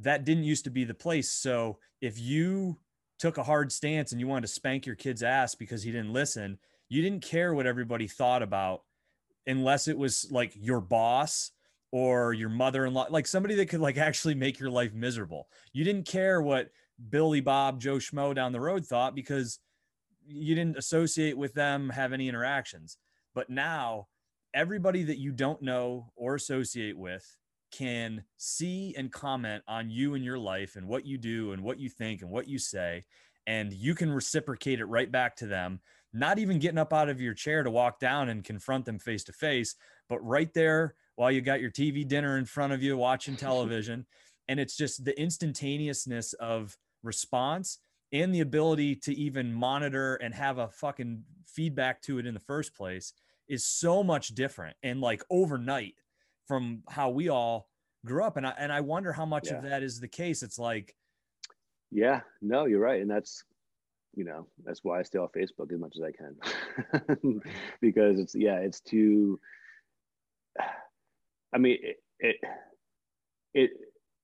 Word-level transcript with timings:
that 0.00 0.24
didn't 0.24 0.44
used 0.44 0.64
to 0.64 0.70
be 0.70 0.84
the 0.84 0.94
place. 0.94 1.30
So 1.30 1.78
if 2.00 2.18
you 2.18 2.78
took 3.18 3.38
a 3.38 3.42
hard 3.42 3.70
stance 3.70 4.12
and 4.12 4.20
you 4.20 4.26
wanted 4.26 4.42
to 4.42 4.52
spank 4.52 4.86
your 4.86 4.96
kid's 4.96 5.22
ass 5.22 5.54
because 5.54 5.82
he 5.82 5.92
didn't 5.92 6.12
listen, 6.12 6.58
you 6.88 7.02
didn't 7.02 7.22
care 7.22 7.54
what 7.54 7.66
everybody 7.66 8.08
thought 8.08 8.42
about 8.42 8.82
unless 9.46 9.88
it 9.88 9.98
was 9.98 10.28
like 10.30 10.52
your 10.54 10.80
boss 10.80 11.50
or 11.90 12.32
your 12.32 12.48
mother-in-law, 12.48 13.06
like 13.10 13.26
somebody 13.26 13.54
that 13.56 13.68
could 13.68 13.80
like 13.80 13.98
actually 13.98 14.34
make 14.34 14.58
your 14.58 14.70
life 14.70 14.94
miserable. 14.94 15.48
You 15.72 15.84
didn't 15.84 16.06
care 16.06 16.40
what 16.40 16.70
Billy 17.10 17.40
Bob 17.40 17.80
Joe 17.80 17.96
Schmo 17.96 18.34
down 18.34 18.52
the 18.52 18.60
road 18.60 18.86
thought 18.86 19.14
because 19.14 19.58
you 20.26 20.54
didn't 20.54 20.76
associate 20.76 21.36
with 21.36 21.54
them, 21.54 21.90
have 21.90 22.12
any 22.12 22.28
interactions. 22.28 22.98
But 23.34 23.50
now 23.50 24.08
everybody 24.54 25.02
that 25.04 25.18
you 25.18 25.32
don't 25.32 25.62
know 25.62 26.12
or 26.16 26.34
associate 26.34 26.96
with 26.96 27.36
can 27.72 28.22
see 28.36 28.94
and 28.96 29.10
comment 29.10 29.62
on 29.66 29.90
you 29.90 30.14
and 30.14 30.24
your 30.24 30.38
life 30.38 30.76
and 30.76 30.86
what 30.86 31.06
you 31.06 31.16
do 31.16 31.52
and 31.52 31.62
what 31.62 31.78
you 31.78 31.88
think 31.88 32.20
and 32.20 32.30
what 32.30 32.46
you 32.46 32.58
say 32.58 33.02
and 33.46 33.72
you 33.72 33.94
can 33.94 34.12
reciprocate 34.12 34.78
it 34.78 34.84
right 34.84 35.10
back 35.10 35.34
to 35.34 35.46
them 35.46 35.80
not 36.12 36.38
even 36.38 36.58
getting 36.58 36.78
up 36.78 36.92
out 36.92 37.08
of 37.08 37.20
your 37.20 37.32
chair 37.32 37.62
to 37.62 37.70
walk 37.70 37.98
down 37.98 38.28
and 38.28 38.44
confront 38.44 38.84
them 38.84 38.98
face 38.98 39.24
to 39.24 39.32
face 39.32 39.74
but 40.10 40.20
right 40.20 40.52
there 40.52 40.94
while 41.16 41.30
you 41.30 41.40
got 41.40 41.62
your 41.62 41.70
TV 41.70 42.06
dinner 42.06 42.36
in 42.36 42.44
front 42.44 42.74
of 42.74 42.82
you 42.82 42.96
watching 42.96 43.36
television 43.36 44.06
and 44.48 44.60
it's 44.60 44.76
just 44.76 45.02
the 45.04 45.18
instantaneousness 45.18 46.34
of 46.34 46.76
response 47.02 47.78
and 48.12 48.34
the 48.34 48.40
ability 48.40 48.94
to 48.94 49.14
even 49.14 49.52
monitor 49.52 50.16
and 50.16 50.34
have 50.34 50.58
a 50.58 50.68
fucking 50.68 51.24
feedback 51.46 52.02
to 52.02 52.18
it 52.18 52.26
in 52.26 52.34
the 52.34 52.40
first 52.40 52.74
place 52.74 53.12
is 53.48 53.64
so 53.64 54.02
much 54.02 54.28
different 54.28 54.76
and 54.82 55.00
like 55.00 55.22
overnight 55.30 55.94
from 56.46 56.82
how 56.88 57.10
we 57.10 57.28
all 57.28 57.68
grew 58.04 58.24
up. 58.24 58.36
And 58.36 58.46
I 58.46 58.54
and 58.58 58.72
I 58.72 58.80
wonder 58.80 59.12
how 59.12 59.26
much 59.26 59.48
yeah. 59.48 59.56
of 59.56 59.64
that 59.64 59.82
is 59.82 60.00
the 60.00 60.08
case. 60.08 60.42
It's 60.42 60.58
like 60.58 60.94
yeah. 61.90 62.20
No 62.40 62.66
you're 62.66 62.80
right. 62.80 63.00
And 63.00 63.10
that's 63.10 63.44
you 64.14 64.24
know 64.24 64.46
that's 64.64 64.84
why 64.84 64.98
I 64.98 65.02
stay 65.02 65.18
off 65.18 65.32
Facebook 65.32 65.72
as 65.72 65.80
much 65.80 65.96
as 65.96 66.02
I 66.02 66.12
can. 66.12 67.40
Because 67.80 68.18
it's 68.18 68.34
yeah 68.34 68.56
it's 68.56 68.80
too 68.80 69.40
I 71.52 71.58
mean 71.58 71.78
it, 71.82 71.96
it 72.20 72.36
it 73.54 73.70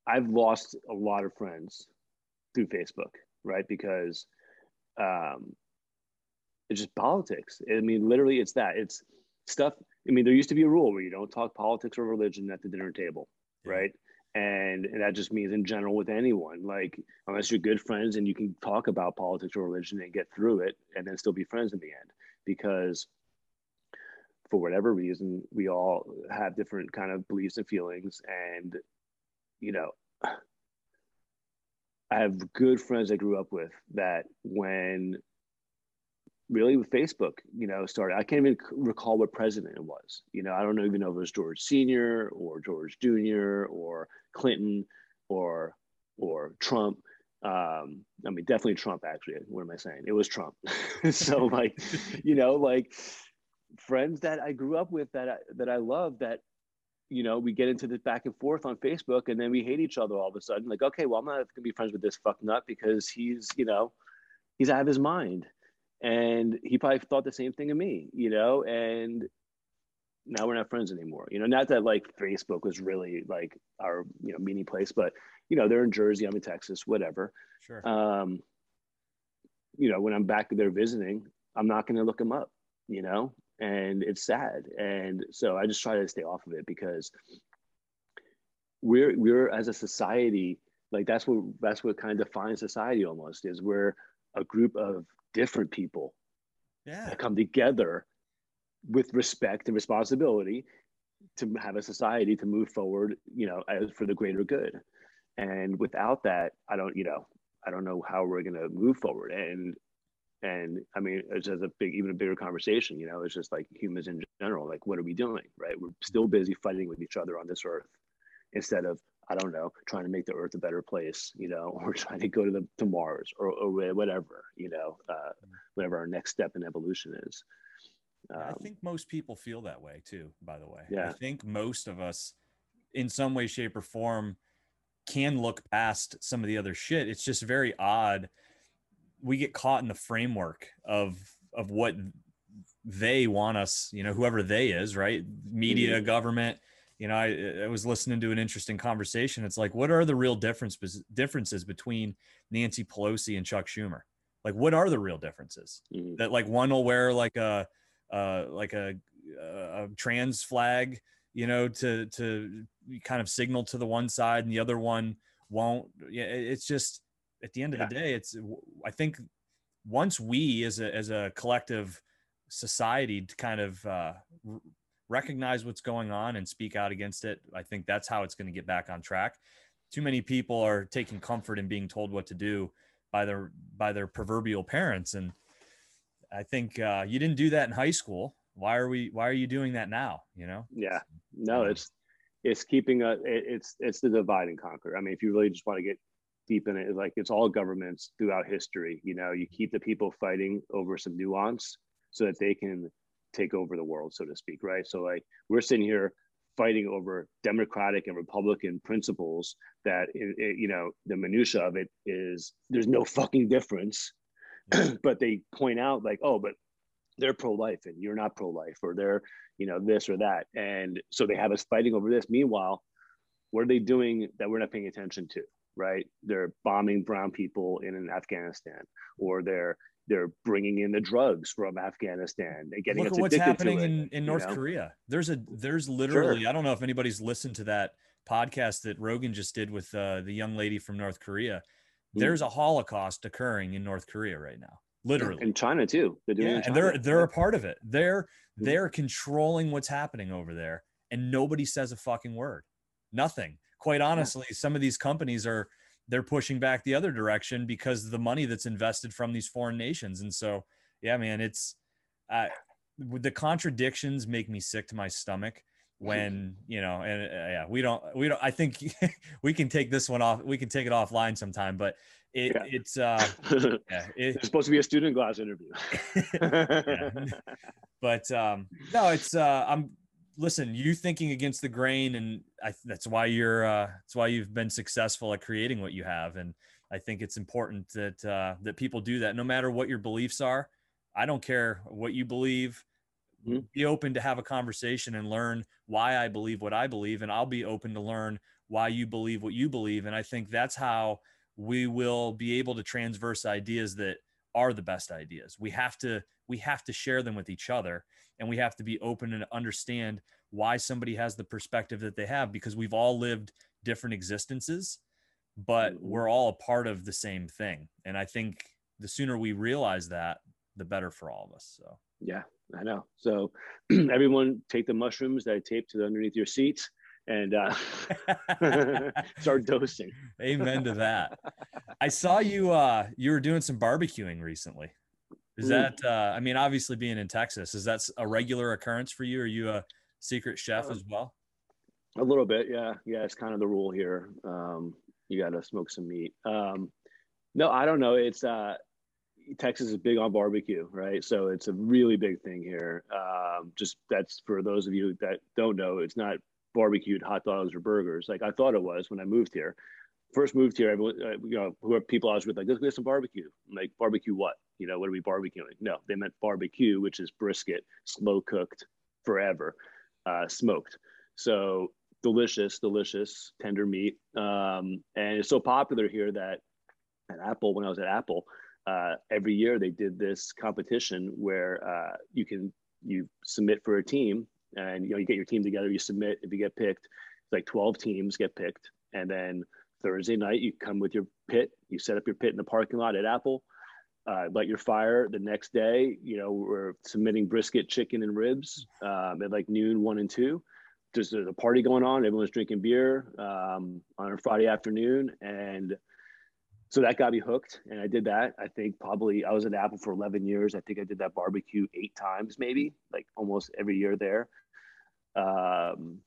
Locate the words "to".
10.49-10.55, 61.57-61.61, 81.97-82.05, 85.97-86.09, 101.37-101.55, 102.37-102.47, 108.55-108.69, 120.05-120.11, 122.21-122.29, 122.45-122.51, 122.79-122.87, 148.21-148.33, 161.69-162.07, 162.07-162.65, 163.65-163.79, 173.23-173.37, 178.47-178.53, 182.27-182.35, 195.79-195.83, 204.25-204.35, 225.29-225.41, 237.57-237.65, 264.89-264.95, 274.67-274.71, 294.15-294.21, 297.95-298.01, 302.77-302.83, 305.99-306.23, 306.85-306.93, 308.77-308.83, 325.93-325.99, 330.85-330.95, 345.51-345.63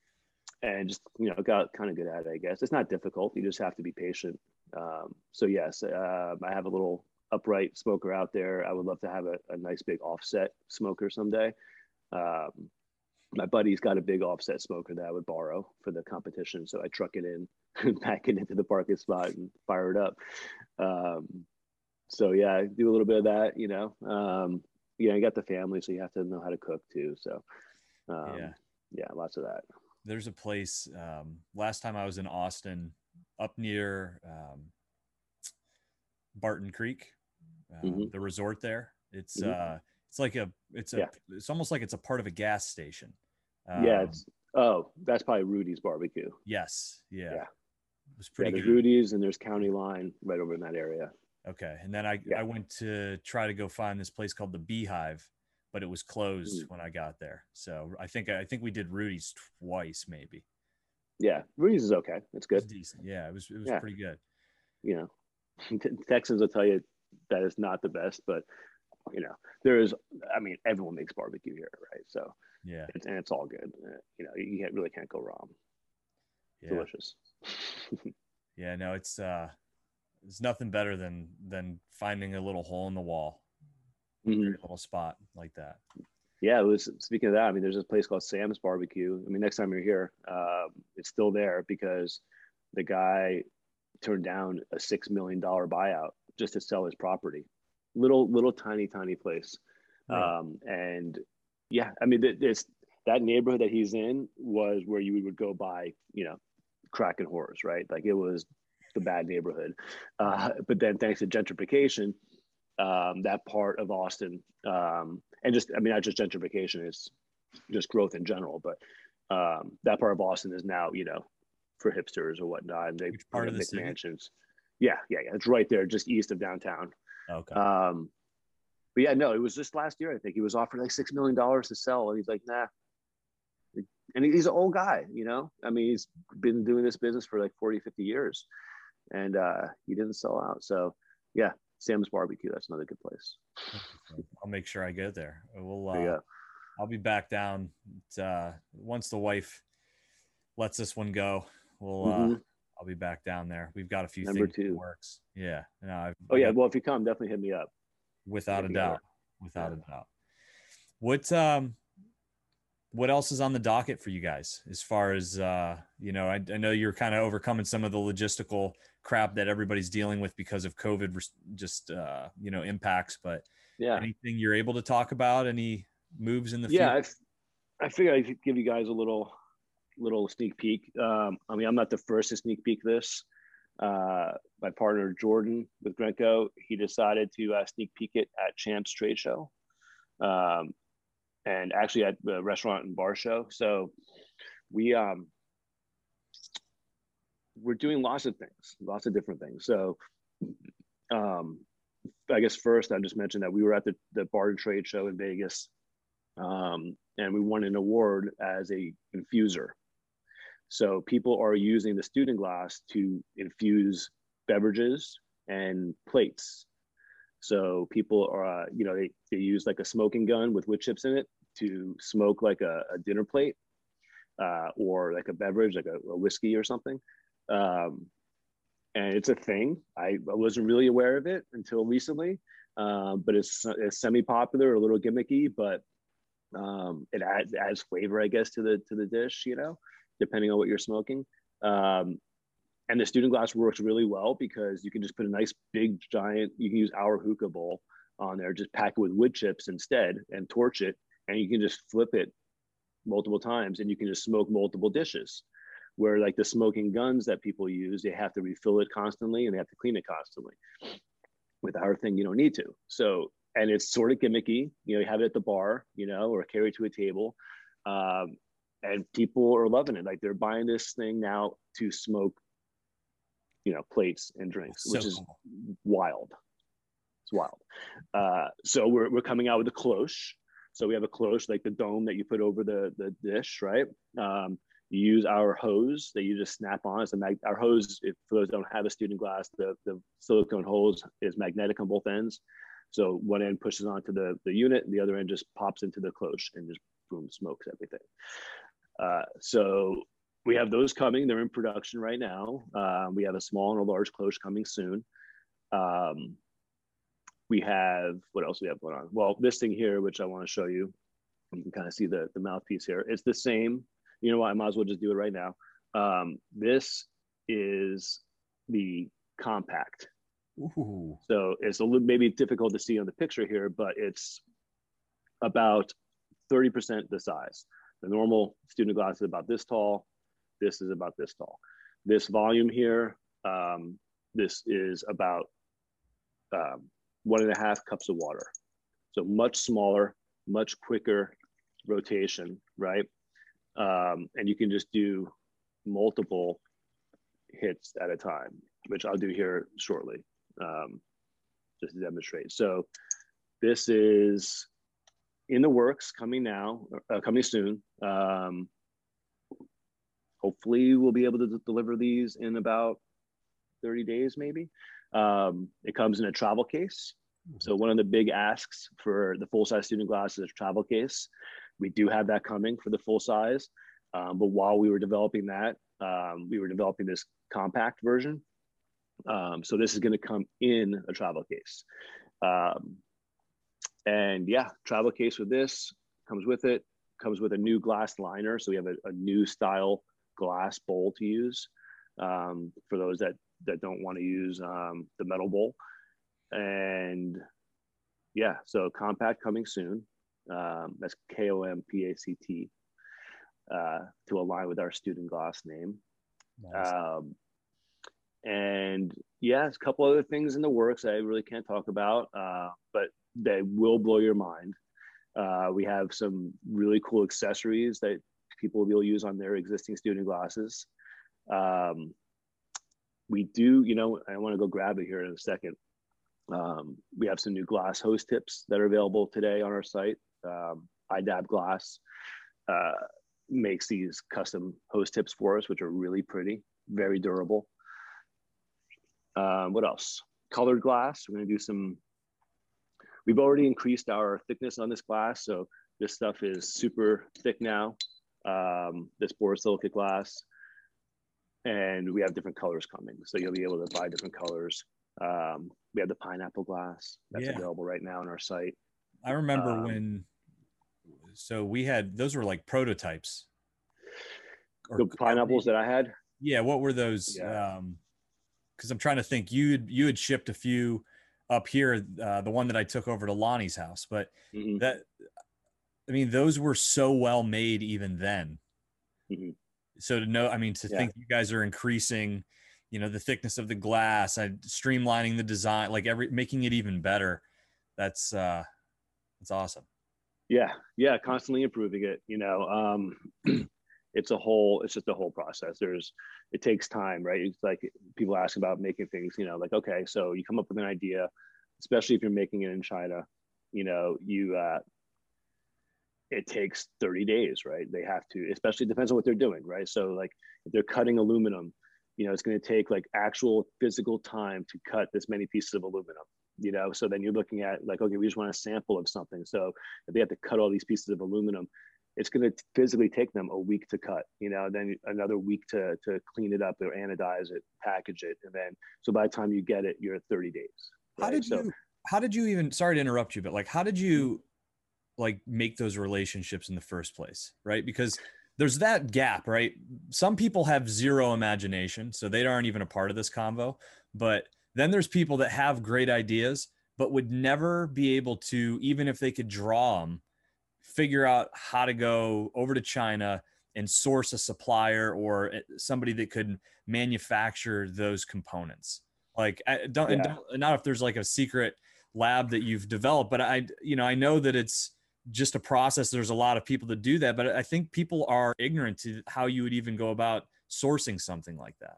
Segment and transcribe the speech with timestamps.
[0.64, 2.62] and just you know got kind of good at it i guess.
[2.62, 3.36] It's not difficult.
[3.36, 4.39] You just have to be patient.
[4.76, 8.66] Um, so yes uh, i have a little upright smoker out there.
[8.66, 11.53] I would love to have a, a nice big offset smoker someday.
[12.12, 12.70] Um,
[13.34, 16.67] my buddy's got a big offset smoker that I would borrow for the competition.
[16.67, 17.47] So I truck it in,
[18.01, 20.15] pack it into the parking spot and fire it up.
[20.79, 21.45] Um,
[22.09, 23.95] so yeah, I do a little bit of that, you know.
[24.05, 24.61] Um,
[24.97, 27.15] yeah, you got the family, so you have to know how to cook too.
[27.19, 27.41] So
[28.09, 28.49] um, yeah,
[28.91, 29.61] yeah, lots of that.
[30.03, 30.89] There's a place.
[30.95, 32.91] Um, last time I was in Austin,
[33.39, 34.65] up near um,
[36.36, 37.07] Barton Creek,
[37.71, 38.03] uh, mm-hmm.
[38.11, 38.91] the resort there.
[39.13, 39.75] It's mm-hmm.
[39.75, 39.77] uh,
[40.12, 41.05] it's like a it's a yeah.
[41.30, 43.14] it's almost like it's a part of a gas station.
[43.72, 44.26] Um, yeah, it's
[44.57, 46.30] oh, that's probably Rudy's barbecue.
[46.45, 47.24] Yes, yeah.
[47.24, 47.43] yeah.
[47.43, 48.72] It was pretty yeah, there's good.
[48.74, 51.12] Rudy's and there's County Line right over in that area.
[51.47, 51.78] Okay.
[51.82, 52.41] And then I yeah.
[52.41, 55.26] I went to try to go find this place called the Beehive,
[55.72, 56.70] but it was closed mm.
[56.70, 57.45] when I got there.
[57.53, 60.43] So I think I think we did Rudy's twice maybe.
[61.20, 62.20] Yeah, Rudy's is okay.
[62.34, 62.64] It's good.
[62.64, 63.03] It's decent.
[63.05, 64.18] Yeah, it was it was pretty good.
[64.84, 65.07] You
[65.70, 66.82] know, Texans will tell you
[67.30, 68.43] that is not the best, but
[69.14, 69.93] you know, there is.
[70.36, 72.04] I mean, everyone makes barbecue here, right?
[72.08, 72.34] So
[72.64, 73.72] yeah, it's, and it's all good.
[73.84, 75.49] Uh, you know, you can't, really can't go wrong.
[76.62, 76.70] Yeah.
[76.70, 77.16] Delicious.
[78.58, 79.49] yeah, no, it's uh,
[80.26, 83.41] it's nothing better than than finding a little hole in the wall,
[84.28, 84.54] mm-hmm.
[84.54, 85.78] a little spot like that.
[86.41, 86.89] Yeah, it was.
[86.99, 89.22] Speaking of that, I mean, there's this place called Sam's Barbecue.
[89.26, 92.20] I mean, next time you're here, uh, it's still there because
[92.74, 93.43] the guy
[94.02, 97.45] turned down a six million dollar buyout just to sell his property
[97.96, 99.58] little little tiny tiny place.
[100.10, 100.39] Right.
[100.39, 101.20] um, and
[101.70, 102.66] yeah i mean this
[103.06, 106.38] that neighborhood that he's in was where you would go by you know
[106.92, 107.86] crack and whores right?
[107.89, 108.46] Like it was
[108.94, 109.74] the bad neighborhood.
[110.20, 112.14] Uh, but then thanks to gentrification
[112.80, 117.10] um, that part of austin um, and just i mean not just gentrification it's
[117.70, 118.76] just growth in general but
[119.36, 121.26] um, that part of austin is now you know
[121.80, 124.30] for hipsters or whatnot and they Which part of the mansions.
[124.80, 125.32] Yeah yeah yeah.
[125.34, 126.92] It's right there just east of downtown
[127.32, 127.55] Okay.
[127.55, 128.09] Um,
[128.95, 130.13] but yeah, no, it was just last year.
[130.13, 132.67] I think he was offered like six million dollars to sell, and he's like, nah.
[134.13, 135.51] And he's an old guy, you know.
[135.63, 136.07] I mean, he's
[136.41, 138.45] been doing this business for like 40, 50 years,
[139.11, 140.63] and uh, he didn't sell out.
[140.65, 140.95] So
[141.34, 142.49] yeah, Sam's Barbecue.
[142.51, 143.38] That's another good place.
[144.43, 145.43] I'll make sure I go there.
[145.55, 145.89] We'll.
[145.89, 146.19] Uh, there
[146.79, 147.69] I'll be back down
[148.21, 149.61] uh, once the wife
[150.57, 151.45] lets this one go.
[151.79, 152.05] We'll.
[152.05, 152.34] Uh, mm-hmm.
[152.82, 153.71] I'll be back down there.
[153.75, 154.75] We've got a few Number things two.
[154.75, 155.19] works.
[155.36, 155.61] Yeah.
[155.84, 156.49] No, I've, oh yeah.
[156.49, 157.71] Well, if you come, definitely hit me up.
[158.25, 159.01] Without hit a doubt.
[159.39, 159.84] Without yeah.
[159.88, 160.07] a doubt.
[160.99, 161.75] What um
[162.91, 166.27] what else is on the docket for you guys as far as uh you know
[166.27, 168.73] I, I know you're kind of overcoming some of the logistical
[169.03, 171.17] crap that everybody's dealing with because of covid
[171.55, 173.43] just uh you know impacts but
[173.79, 175.88] yeah anything you're able to talk about any
[176.19, 177.15] moves in the yeah future?
[177.82, 179.32] I, I figured i could give you guys a little
[179.98, 180.92] little sneak peek.
[181.00, 183.24] Um, I mean, I'm not the first to sneak peek this.
[183.80, 184.32] Uh,
[184.62, 189.18] my partner Jordan with Grenco, he decided to uh, sneak peek it at Champs Trade
[189.18, 189.50] Show,
[190.20, 190.72] um,
[191.46, 193.48] and actually at the restaurant and bar show.
[193.50, 193.92] So
[194.72, 195.28] we um,
[197.62, 199.66] we're doing lots of things, lots of different things.
[199.66, 199.98] So
[201.12, 201.60] um,
[202.32, 204.88] I guess first I just mentioned that we were at the the bar and trade
[204.88, 205.70] show in Vegas
[206.38, 209.68] um, and we won an award as a infuser.
[210.72, 214.09] So people are using the Stundenglass to infuse
[214.47, 215.19] beverages
[215.49, 216.65] and plates.
[217.41, 220.80] So people are, uh, you know, they, they use like a smoking gun with wood
[220.80, 221.28] chips in it
[221.59, 223.57] to smoke like a, a dinner plate
[224.41, 227.01] uh, or like a beverage, like a, a whiskey or something.
[227.49, 228.05] Um,
[228.95, 229.76] and it's a thing.
[229.97, 232.39] I, I, wasn't really aware of it until recently,
[232.78, 235.82] um, but it's, it's semi-popular, a little gimmicky, but
[236.55, 239.43] um, it adds, adds flavor, I guess, to the to the dish.
[239.45, 239.78] You know,
[240.22, 241.26] depending on what you're smoking.
[241.61, 242.17] Um,
[242.88, 246.53] and the Stundenglass works really well because you can just put a nice big giant.
[246.57, 247.82] You can use our hookah bowl
[248.19, 250.95] on there, just pack it with wood chips instead, and torch it,
[251.28, 252.32] and you can just flip it
[253.05, 255.43] multiple times, and you can just smoke multiple dishes
[255.95, 259.53] where like the smoking guns that people use, they have to refill it constantly and
[259.53, 260.53] they have to clean it constantly.
[261.61, 262.63] With our thing, you don't need to.
[262.88, 264.72] So, and it's sort of gimmicky.
[264.86, 266.89] You know, you have it at the bar, you know, or carry it to a
[266.89, 267.36] table,
[267.86, 268.38] um,
[268.84, 270.05] and people are loving it.
[270.05, 272.36] Like they're buying this thing now to smoke,
[273.65, 275.38] you know, plates and drinks, so which is cool.
[275.84, 276.32] wild.
[277.23, 277.59] It's wild.
[278.13, 280.36] Uh, so we're we're coming out with a cloche.
[280.73, 283.59] So we have a cloche, like the dome that you put over the the dish,
[283.61, 283.86] right?
[284.17, 284.57] Um,
[284.89, 287.01] you use our hose that you just snap on.
[287.01, 290.01] It's a mag- our hose, if, for those that don't have a Stundenglass, the, the
[290.19, 292.41] silicone hose is magnetic on both ends.
[292.89, 296.01] So one end pushes onto the, the unit, and the other end just pops into
[296.01, 297.99] the cloche and just boom, smokes everything.
[299.00, 300.02] Uh, so
[300.46, 301.28] we have those coming.
[301.28, 302.64] They're in production right now.
[302.74, 305.04] Uh, we have a small and a large cloche coming soon.
[305.72, 306.36] Um,
[307.50, 309.10] we have what else we have going on?
[309.12, 310.94] Well, this thing here, which I want to show you,
[311.52, 313.06] you can kind of see the, the mouthpiece here.
[313.10, 313.84] It's the same
[314.22, 314.52] you know what?
[314.52, 315.56] I might as well just do it right now.
[315.94, 317.06] Um, this
[317.50, 318.22] is
[318.70, 319.10] the
[319.42, 320.08] Kompact.
[320.60, 321.18] Ooh.
[321.28, 324.42] So it's a little maybe difficult to see on the picture here, but it's
[325.42, 325.92] about
[326.54, 327.66] 30% the size.
[328.02, 330.06] The normal Stundenglass is about this tall.
[330.60, 331.60] This is about this tall.
[332.06, 333.97] This volume here, um,
[334.34, 335.45] this is about
[336.54, 336.84] um,
[337.24, 338.45] one and a half cups of water.
[339.14, 340.16] So much smaller,
[340.47, 341.36] much quicker
[341.88, 343.06] rotation, right?
[343.78, 345.32] um, and you can just do
[345.86, 346.60] multiple
[347.54, 350.18] hits at a time, which I'll do here shortly,
[350.62, 350.99] um,
[351.82, 352.52] just to demonstrate.
[352.52, 352.88] So
[353.62, 354.68] this is
[355.52, 356.82] in the works, coming now,
[357.14, 357.84] uh, coming soon.
[358.02, 358.70] Um,
[360.41, 362.97] hopefully, we'll be able to deliver these in about
[363.84, 364.70] 30 days, maybe.
[365.14, 367.14] Um, it comes in a travel case.
[367.60, 371.28] So one of the big asks for the full size Stundenglass is a travel case.
[371.80, 373.68] We do have that coming for the full size.
[374.14, 378.41] Um, but while we were developing that, um, we were developing this compact version.
[379.28, 381.84] Um, so this is going to come in a travel case.
[382.41, 382.97] Um,
[384.06, 385.93] and yeah, travel case with this
[386.28, 386.84] comes with it,
[387.22, 388.58] comes with a new glass liner.
[388.60, 390.04] So we have a, a new style
[390.38, 391.68] glass bowl to use
[392.20, 393.34] um, for those that,
[393.66, 395.76] that don't want to use um, the metal bowl.
[396.52, 397.38] And
[398.34, 400.04] yeah, so Kompact coming soon.
[400.49, 402.70] Um, that's K O M P A C T
[403.74, 403.99] uh,
[404.30, 405.95] to align with our Stundenglass name.
[406.62, 406.91] Nice.
[406.91, 407.36] Um,
[408.43, 412.70] and yeah, a couple other things in the works I really can't talk about, uh,
[412.91, 414.73] but they will blow your mind.
[415.36, 418.19] Uh, we have some really cool accessories that
[418.59, 420.86] people will use on their existing Stundenglasses.
[421.51, 422.13] Um,
[423.29, 425.75] we do, you know, I want to go grab it here in a second.
[426.53, 430.17] Um, we have some new glass hose tips that are available today on our site.
[430.45, 431.99] Um, IDAB Glass
[432.67, 432.91] uh,
[433.49, 437.67] makes these custom hose tips for us, which are really pretty, very durable.
[439.36, 440.21] Um, what else?
[440.51, 441.25] Colored glass.
[441.27, 441.97] We're going to do some.
[443.26, 445.67] We've already increased our thickness on this glass, so
[445.99, 447.95] this stuff is super thick now.
[448.45, 450.43] Um, this borosilicate glass,
[451.65, 454.84] and we have different colors coming, so you'll be able to buy different colors.
[455.22, 457.51] Um, we have the pineapple glass that's yeah.
[457.51, 458.76] available right now on our site.
[459.24, 460.24] I remember um, when,
[461.34, 463.45] so we had those were like prototypes.
[464.89, 466.11] The pineapples that I had.
[466.41, 467.38] Yeah, what were those?
[467.39, 467.76] Yeah.
[467.78, 467.97] Um,
[468.76, 469.51] because I'm trying to think.
[469.51, 471.05] You you had shipped a few
[471.52, 472.04] up here.
[472.22, 474.80] Uh, the one that I took over to Lonnie's house, but mm-hmm.
[474.80, 475.02] that
[476.10, 478.58] I mean, those were so well made even then.
[479.32, 479.52] Mm-hmm.
[479.99, 480.97] So to know, I mean, to yeah.
[480.97, 482.43] think you guys are increasing,
[482.89, 486.74] you know, the thickness of the glass and streamlining the design, like every making it
[486.74, 487.41] even better.
[487.97, 488.64] That's uh,
[489.39, 489.84] that's awesome.
[490.49, 492.22] Yeah, yeah, constantly improving it.
[492.28, 493.16] You know, um,
[494.14, 496.14] it's a whole it's just a whole process there's
[496.51, 497.80] it takes time right it's like
[498.18, 500.86] people ask about making things you know like okay so you come up with an
[500.86, 501.28] idea
[501.80, 503.26] especially if you're making it in china
[503.72, 504.80] you know you uh
[506.32, 507.91] it takes 30 days, right?
[507.91, 509.88] They have to, especially depends on what they're doing, right?
[509.88, 510.32] So like
[510.66, 511.74] if they're cutting aluminum,
[512.18, 515.74] you know, it's going to take like actual physical time to cut this many pieces
[515.74, 516.24] of aluminum,
[516.57, 516.93] you know?
[516.93, 519.43] So then you're looking at like, okay, we just want a sample of something.
[519.45, 519.72] So
[520.07, 521.68] if they have to cut all these pieces of aluminum,
[522.22, 525.65] it's going to physically take them a week to cut, you know, then another week
[525.72, 528.38] to, to clean it up or anodize it, package it.
[528.43, 530.69] And then, so by the time you get it, you're at 30 days.
[531.17, 531.26] Right?
[531.26, 531.72] How did so, you,
[532.05, 534.43] how did you even, sorry to interrupt you, but like, how did you
[535.17, 537.53] like make those relationships in the first place?
[537.65, 537.84] Right.
[537.84, 538.19] Because
[538.59, 539.72] there's that gap, right?
[540.11, 543.78] Some people have zero imagination, so they aren't even a part of this convo.
[544.13, 544.43] But
[544.76, 546.67] then there's people that have great ideas,
[546.99, 550.22] but would never be able to, even if they could draw them,
[550.96, 553.42] figure out how to go over to China
[553.76, 559.02] and source a supplier or eh, somebody that could manufacture those components.
[559.38, 560.24] Like I don't, yeah.
[560.24, 561.76] don't not if there's like a secret
[562.14, 564.92] lab that you've developed, but I you know I know that it's
[565.30, 566.10] just a process.
[566.10, 569.22] There's a lot of people that do that, but I think people are ignorant to
[569.28, 571.98] how you would even go about sourcing something like that.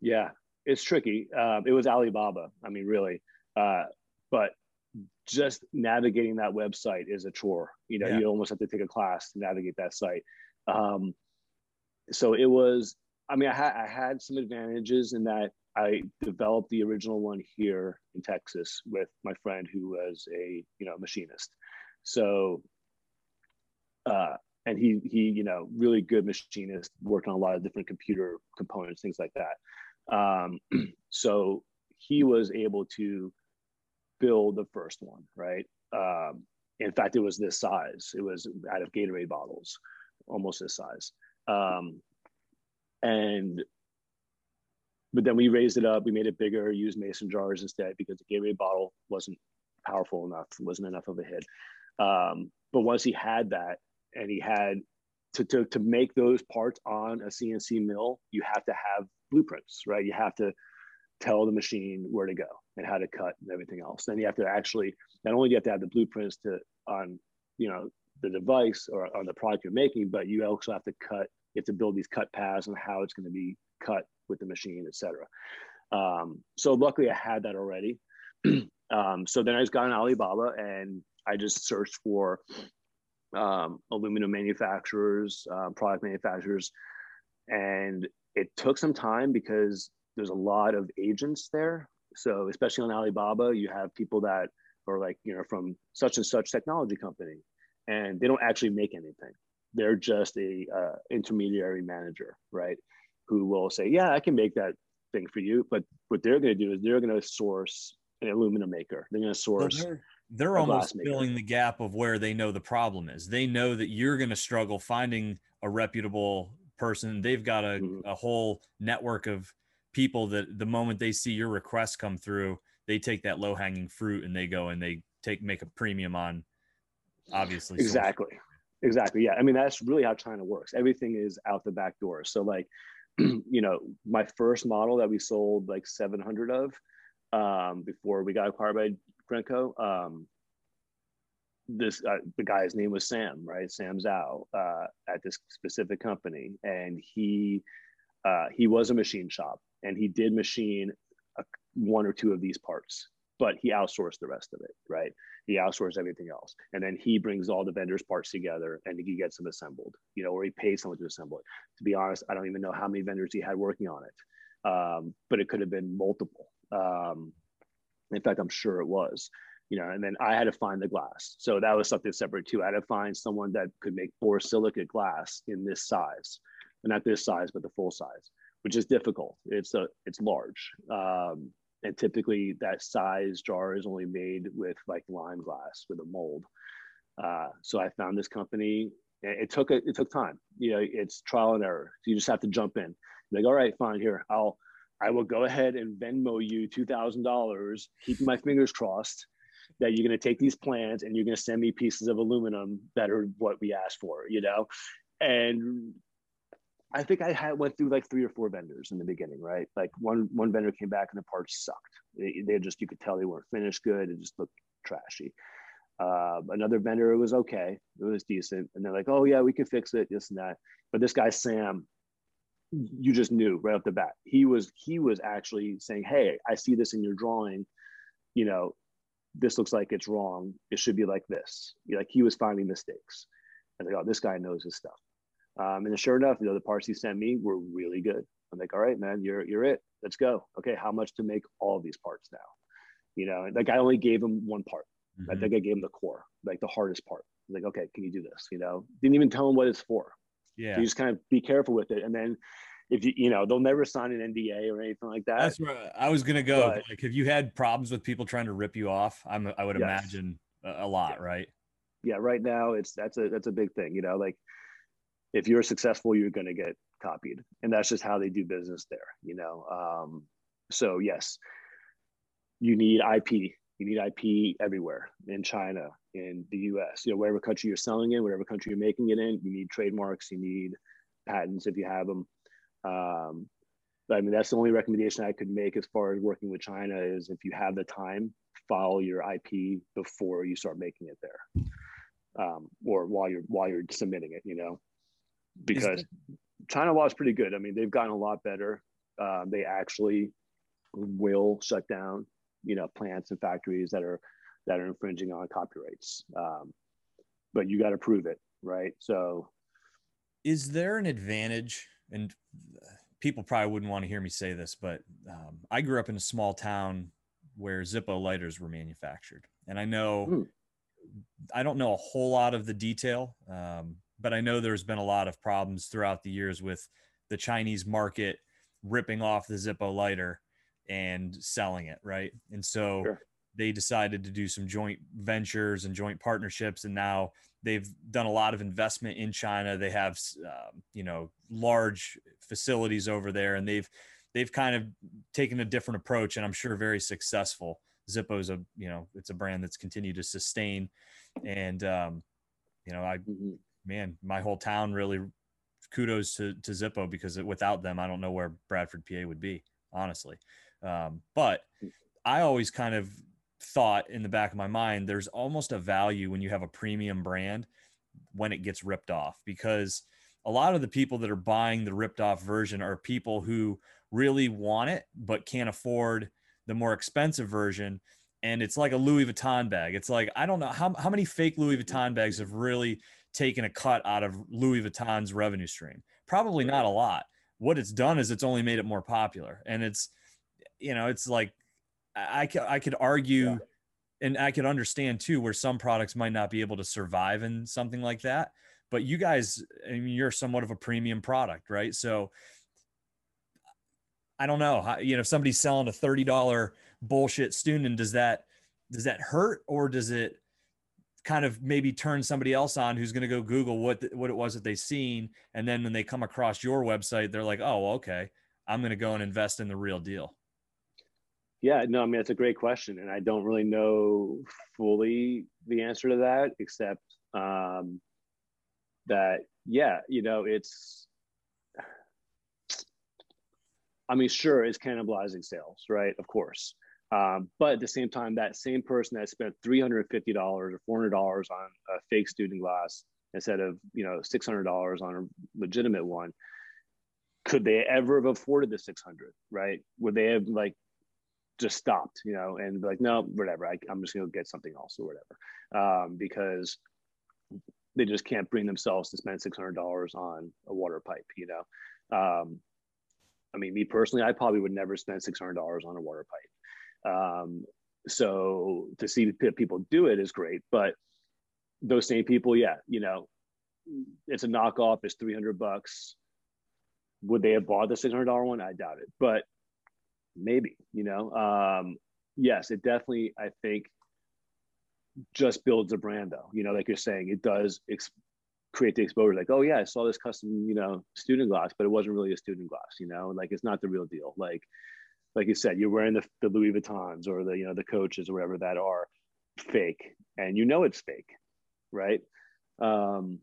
[0.00, 0.30] Yeah,
[0.66, 1.28] it's tricky.
[1.36, 2.50] Uh, it was Alibaba.
[2.64, 3.22] I mean, really.
[3.56, 3.84] Uh,
[4.30, 4.50] but
[5.26, 7.70] just navigating that website is a chore.
[7.88, 8.18] You know, yeah.
[8.18, 10.22] you almost have to take a class to navigate that site.
[10.66, 11.14] Um,
[12.10, 12.96] so it was.
[13.28, 17.40] I mean, I had I had some advantages in that I developed the original one
[17.56, 21.50] here in Texas with my friend who was a you know machinist.
[22.02, 22.62] So,
[24.04, 24.36] uh,
[24.66, 28.36] and he he you know really good machinist, worked on a lot of different computer
[28.58, 30.14] components, things like that.
[30.14, 30.58] Um,
[31.10, 31.62] so
[31.96, 33.32] he was able to
[34.22, 35.66] build the first one, right?
[35.94, 36.44] Um,
[36.80, 38.12] in fact, it was this size.
[38.14, 39.78] It was out of Gatorade bottles,
[40.26, 41.12] almost this size.
[41.48, 42.00] Um,
[43.02, 43.60] and
[45.12, 46.04] but then we raised it up.
[46.04, 46.72] We made it bigger.
[46.72, 49.36] Used mason jars instead because the Gatorade bottle wasn't
[49.86, 50.46] powerful enough.
[50.60, 51.44] wasn't enough of a hit.
[51.98, 53.78] Um, but once he had that,
[54.14, 54.78] and he had
[55.34, 59.82] to, to to make those parts on a CNC mill, you have to have blueprints,
[59.86, 60.04] right?
[60.04, 60.52] You have to
[61.20, 64.04] tell the machine where to go and how to cut and everything else.
[64.06, 64.94] Then you have to actually
[65.24, 66.58] not only do you have to have the blueprints to
[66.88, 67.18] on
[67.58, 67.88] you know
[68.22, 71.26] the device or on the product you're making, but you also have to cut.
[71.54, 74.38] You have to build these cut paths and how it's going to be cut with
[74.38, 75.26] the machine, etc.
[75.90, 77.98] Um, so luckily, I had that already.
[78.90, 82.40] um, so then I just got on Alibaba and I just searched for
[83.36, 86.70] um, aluminum manufacturers, uh, product manufacturers,
[87.48, 92.92] and it took some time because there's a lot of agents there so especially on
[92.92, 94.48] Alibaba, you have people that
[94.88, 97.36] are like, you know, from such and such technology company,
[97.88, 99.32] and they don't actually make anything.
[99.74, 102.76] They're just a uh, intermediary manager, right?
[103.28, 104.74] Who will say, yeah, I can make that
[105.12, 105.66] thing for you.
[105.70, 109.06] But what they're going to do is they're going to source an aluminum maker.
[109.10, 109.78] They're going to source.
[109.78, 110.00] So they're,
[110.30, 113.28] they're almost filling the gap of where they know the problem is.
[113.28, 117.22] They know that you're going to struggle finding a reputable person.
[117.22, 118.06] They've got a, mm-hmm.
[118.06, 119.52] a whole network of
[119.92, 123.88] people that the moment they see your request come through, they take that low hanging
[123.88, 126.44] fruit and they go and they take make a premium on
[127.32, 128.26] obviously exactly.
[128.30, 128.42] social.
[128.82, 129.24] exactly.
[129.24, 129.34] Yeah.
[129.38, 130.74] I mean that's really how china works.
[130.74, 132.24] Everything is out the back door.
[132.24, 132.66] So like
[133.18, 136.74] you know my first model that we sold like 700 of
[137.32, 138.90] um, before we got acquired by
[139.30, 140.26] Grenco, um,
[141.68, 143.70] this uh, the guy's name was Sam, right?
[143.70, 147.62] Sam Zhao uh, at this specific company, and he
[148.24, 150.92] uh, he was a machine shop, and he did machine
[151.38, 151.44] a,
[151.74, 153.08] one or two of these parts
[153.42, 155.12] but he outsourced the rest of it right?
[155.48, 156.54] He outsourced everything else.
[156.72, 160.22] And then he brings all the vendors parts together and he gets them assembled you
[160.22, 161.44] know or he pays someone to assemble it.
[161.78, 164.68] To be honest i don't even know how many vendors he had working on it
[164.70, 166.48] um, but it could have been multiple.
[166.70, 167.32] Um,
[168.12, 169.28] in fact i'm sure it was
[169.70, 171.34] you know and then i had to find the glass.
[171.38, 172.62] So that was something separate too.
[172.62, 176.38] I had to find someone that could make borosilicate glass in this size
[176.90, 178.30] not this size but the full size
[178.62, 179.36] which is difficult.
[179.46, 181.50] It's a it's large, um,
[181.82, 186.44] and typically that size jar is only made with like lime glass with a mold.
[187.22, 188.90] Uh, so I found this company.
[189.24, 190.38] It took a, it took time.
[190.58, 191.92] You know, it's trial and error.
[192.02, 192.94] So you just have to jump in.
[193.30, 194.00] Like, all right, fine.
[194.00, 194.56] Here, I'll
[195.00, 197.88] I will go ahead and Venmo you two thousand dollars.
[198.04, 199.26] Keeping my fingers crossed
[199.80, 202.18] that you're going to take these plans and you're going to send me pieces of
[202.18, 204.24] aluminum that are what we asked for.
[204.28, 204.66] You know,
[205.20, 205.94] and
[206.94, 209.66] I think I had went through like three or four vendors in the beginning, right?
[209.76, 211.78] Like one one vendor came back and the parts sucked.
[212.16, 214.10] They, they just you could tell they weren't finished good.
[214.10, 214.52] It just looked
[214.84, 215.32] trashy.
[216.00, 219.52] Uh, another vendor it was okay, it was decent, and they're like, oh yeah, we
[219.52, 220.56] can fix it, this and that.
[220.90, 221.86] But this guy Sam,
[222.70, 224.12] you just knew right off the bat.
[224.24, 227.66] He was he was actually saying, hey, I see this in your drawing.
[228.34, 228.74] You know,
[229.34, 230.54] this looks like it's wrong.
[230.70, 231.74] It should be like this.
[231.90, 233.26] Like he was finding mistakes
[233.78, 234.98] And like, oh, this guy knows his stuff.
[235.58, 238.24] Um, and sure enough, you know, the parts he sent me were really good.
[238.52, 239.80] I'm like, all right, man, you're you're it.
[240.02, 240.46] Let's go.
[240.58, 242.38] Okay, how much to make all these parts now?
[243.16, 244.84] You know, like I only gave him one part.
[245.20, 245.30] Mm-hmm.
[245.30, 247.24] I think I gave him the core, like the hardest part.
[247.48, 248.48] Like, okay, can you do this?
[248.50, 250.12] You know, didn't even tell him what it's for.
[250.56, 250.74] Yeah.
[250.74, 252.36] So you just kind of be careful with it, and then
[252.90, 255.40] if you you know they'll never sign an NDA or anything like that.
[255.40, 256.68] That's where I was gonna go.
[256.68, 259.22] But, like, have you had problems with people trying to rip you off?
[259.28, 259.82] I'm I would yes.
[259.82, 261.24] imagine a, a lot, yeah.
[261.24, 261.48] right?
[262.02, 263.94] Yeah, right now it's that's a that's a big thing.
[263.94, 264.36] You know, like
[265.32, 268.86] if you're successful, you're going to get copied, and that's just how they do business
[268.90, 268.98] there.
[269.22, 270.22] You know, um,
[270.70, 271.38] so yes,
[272.60, 273.32] you need IP.
[273.78, 277.02] You need IP everywhere in China, in the U.S.
[277.04, 279.70] You know, whatever country you're selling in, whatever country you're making it in, you need
[279.70, 280.30] trademarks.
[280.30, 280.72] You need
[281.28, 282.26] patents if you have them.
[282.84, 283.46] Um,
[284.10, 286.98] I mean, that's the only recommendation I could make as far as working with China
[287.00, 288.32] is if you have the time,
[288.68, 291.64] follow your IP before you start making it there,
[292.38, 294.42] um, or while you're while you're submitting it.
[294.44, 294.80] You know,
[295.64, 296.04] because
[296.68, 297.54] China law is pretty good.
[297.54, 298.82] I mean, they've gotten a lot better.
[299.20, 300.30] Uh, they actually
[300.94, 302.26] will shut down,
[302.64, 304.20] you know, plants and factories that are
[304.66, 306.24] that are infringing on copyrights.
[306.36, 306.72] Um,
[307.52, 308.92] but you got to prove it, right?
[308.98, 309.48] So,
[310.44, 311.86] is there an advantage?
[312.10, 312.32] And
[313.20, 316.16] people probably wouldn't want to hear me say this, but um, I grew up in
[316.16, 317.10] a small town
[317.56, 320.26] where Zippo lighters were manufactured, and I know.
[320.26, 320.42] Hmm.
[321.52, 324.98] I don't know a whole lot of the detail, um, but I know there's been
[324.98, 326.88] a lot of problems throughout the years with
[327.28, 328.38] the Chinese market
[328.84, 330.40] ripping off the Zippo lighter
[330.88, 332.32] and selling it, right?
[332.50, 333.20] And so sure.
[333.56, 338.30] they decided to do some joint ventures and joint partnerships, and now they've done a
[338.30, 339.76] lot of investment in China.
[339.76, 343.88] They have, um, you know, large facilities over there, and they've
[344.34, 344.84] they've kind of
[345.34, 347.80] taken a different approach, and I'm sure very successful.
[348.10, 350.88] Zippo's a you know it's a brand that's continued to sustain,
[351.44, 352.22] and um,
[352.84, 353.54] you know I mm-hmm
[353.86, 355.20] man, my whole town really
[355.92, 359.62] kudos to, to Zippo because without them, I don't know where Bradford, PA would be,
[359.92, 360.36] honestly.
[360.82, 361.60] Um, but
[362.24, 363.08] I always kind of
[363.60, 366.68] thought in the back of my mind, there's almost a value when you have a
[366.68, 367.66] premium brand
[368.34, 370.02] when it gets ripped off because
[370.44, 373.78] a lot of the people that are buying the ripped off version are people who
[374.10, 376.28] really want it but can't afford
[376.66, 378.00] the more expensive version
[378.42, 379.94] and it's like a Louis Vuitton bag.
[379.94, 383.00] It's like I don't know how how many fake Louis Vuitton bags have really
[383.32, 386.02] taken a cut out of Louis Vuitton's revenue stream?
[386.26, 387.24] Probably not a lot.
[387.58, 389.62] What it's done is it's only made it more popular.
[389.66, 390.08] And it's,
[390.78, 391.52] you know, it's like
[392.16, 393.58] I, I could argue yeah.
[394.20, 397.66] and I could understand too where some products might not be able to survive in
[397.66, 398.52] something like that.
[398.90, 401.94] But you guys, I mean, you're somewhat of a premium product, right?
[401.94, 402.30] So
[404.38, 404.96] I don't know.
[405.00, 406.70] You know, if somebody's selling a $30
[407.00, 408.44] bullshit Stunden, does that
[408.90, 410.36] does that hurt or does it
[411.24, 414.36] kind of maybe turn somebody else on who's going to go Google what what it
[414.36, 417.92] was that they seen, and then when they come across your website, they're like, oh,
[417.92, 418.30] okay,
[418.66, 420.34] I'm going to go and invest in the real deal.
[421.60, 424.38] Yeah, no, I mean it's a great question, and I don't really know
[424.76, 427.02] fully the answer to that, except
[427.34, 428.00] um,
[429.06, 431.06] that yeah, you know, it's.
[434.08, 436.14] I mean, sure, it's cannibalizing sales, right?
[436.18, 436.74] Of course,
[437.12, 441.68] um, but at the same time, that same person that spent $350 or $400 on
[441.94, 443.02] a fake Stundenglass
[443.34, 446.32] instead of, you know, $600 on a legitimate one,
[447.44, 449.80] could they ever have afforded the 600, right?
[450.00, 450.74] Would they have like
[451.58, 454.72] just stopped, you know, and like, no, whatever, I, am just going to get something
[454.74, 456.04] else or whatever.
[456.04, 456.78] Um, because
[457.94, 462.16] they just can't bring themselves to spend $600 on a water pipe, you know?
[462.16, 462.58] Um,
[463.54, 466.50] I mean, me personally, I probably would never spend $600 on a water pipe.
[467.04, 467.64] Um,
[468.08, 470.94] so to see people do it is great, but
[471.82, 473.28] those same people, yeah, you know,
[474.28, 475.00] it's a knockoff.
[475.02, 476.14] It's three hundred bucks.
[477.22, 478.60] Would they have bought the six hundred dollar one?
[478.60, 479.44] I doubt it, but
[480.36, 480.76] maybe.
[480.92, 481.96] You know, um,
[482.36, 483.34] yes, it definitely.
[483.38, 483.86] I think
[485.34, 486.48] just builds a brand, though.
[486.52, 488.10] You know, like you're saying, it does ex-
[488.72, 489.34] create the exposure.
[489.34, 492.36] Like, oh yeah, I saw this custom, you know, Stundenglass, but it wasn't really a
[492.36, 493.00] Stundenglass.
[493.00, 494.34] You know, like it's not the real deal.
[494.36, 494.62] Like
[495.34, 498.28] like you said, you're wearing the, the Louis Vuittons or the, you know, the coaches
[498.28, 499.08] or whatever that are
[499.58, 501.30] fake and you know it's fake,
[501.90, 502.20] right?
[502.80, 503.38] Um,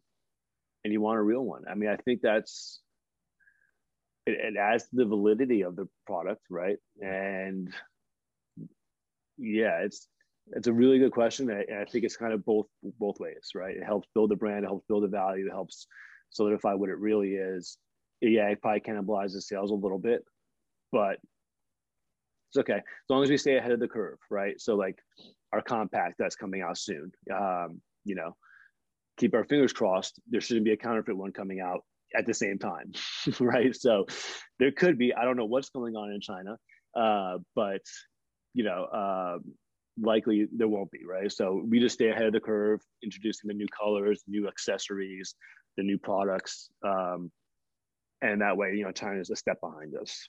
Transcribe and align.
and 0.83 0.93
you 0.93 1.01
want 1.01 1.19
a 1.19 1.23
real 1.23 1.41
one. 1.41 1.63
I 1.69 1.75
mean, 1.75 1.89
I 1.89 1.97
think 1.97 2.21
that's, 2.21 2.79
it, 4.25 4.31
it 4.31 4.57
adds 4.57 4.83
to 4.83 4.95
the 4.95 5.05
validity 5.05 5.61
of 5.63 5.75
the 5.75 5.87
product, 6.05 6.41
right? 6.49 6.77
And 7.01 7.73
yeah, 9.37 9.79
it's, 9.81 10.07
it's 10.51 10.67
a 10.67 10.73
really 10.73 10.99
good 10.99 11.11
question. 11.11 11.49
And 11.49 11.79
I 11.79 11.85
think 11.85 12.05
it's 12.05 12.17
kind 12.17 12.33
of 12.33 12.45
both, 12.45 12.67
both 12.99 13.19
ways, 13.19 13.49
right? 13.55 13.75
It 13.75 13.83
helps 13.83 14.07
build 14.13 14.31
the 14.31 14.35
brand, 14.35 14.63
it 14.63 14.67
helps 14.67 14.85
build 14.87 15.03
the 15.03 15.07
value, 15.07 15.45
it 15.45 15.51
helps 15.51 15.87
solidify 16.31 16.73
what 16.73 16.89
it 16.89 16.97
really 16.97 17.33
is. 17.33 17.77
Yeah, 18.21 18.47
it 18.47 18.61
probably 18.61 18.81
cannibalizes 18.81 19.43
sales 19.43 19.71
a 19.71 19.75
little 19.75 19.99
bit, 19.99 20.23
but 20.91 21.19
it's 22.49 22.57
okay 22.57 22.77
as 22.77 23.09
long 23.09 23.23
as 23.23 23.29
we 23.29 23.37
stay 23.37 23.57
ahead 23.57 23.71
of 23.71 23.79
the 23.79 23.87
curve, 23.87 24.17
right? 24.29 24.59
So 24.59 24.75
like 24.75 24.97
our 25.53 25.61
Kompact 25.61 26.13
that's 26.17 26.35
coming 26.35 26.61
out 26.61 26.77
soon, 26.77 27.11
um, 27.33 27.81
you 28.05 28.15
know, 28.15 28.35
keep 29.17 29.33
our 29.33 29.43
fingers 29.45 29.73
crossed. 29.73 30.19
There 30.29 30.41
shouldn't 30.41 30.65
be 30.65 30.71
a 30.71 30.77
counterfeit 30.77 31.15
one 31.15 31.31
coming 31.31 31.59
out 31.59 31.83
at 32.15 32.25
the 32.25 32.33
same 32.33 32.57
time, 32.57 32.91
right? 33.39 33.75
So 33.75 34.05
there 34.57 34.71
could 34.71 34.97
be. 34.97 35.13
I 35.13 35.25
don't 35.25 35.37
know 35.37 35.45
what's 35.45 35.69
going 35.69 35.95
on 35.95 36.11
in 36.11 36.21
China, 36.21 36.57
uh, 36.95 37.37
but 37.55 37.81
you 38.53 38.63
know, 38.63 38.85
uh, 38.85 39.37
likely 40.01 40.47
there 40.51 40.67
won't 40.67 40.91
be, 40.91 41.05
right? 41.05 41.31
So 41.31 41.63
we 41.67 41.79
just 41.79 41.95
stay 41.95 42.09
ahead 42.09 42.25
of 42.25 42.33
the 42.33 42.39
curve, 42.39 42.81
introducing 43.03 43.47
the 43.47 43.53
new 43.53 43.67
colors, 43.67 44.23
new 44.27 44.47
accessories, 44.47 45.35
the 45.77 45.83
new 45.83 45.97
products, 45.97 46.69
um, 46.85 47.31
and 48.21 48.41
that 48.41 48.57
way, 48.57 48.73
you 48.75 48.83
know, 48.83 48.91
China's 48.91 49.29
a 49.29 49.35
step 49.35 49.61
behind 49.61 49.95
us. 49.95 50.27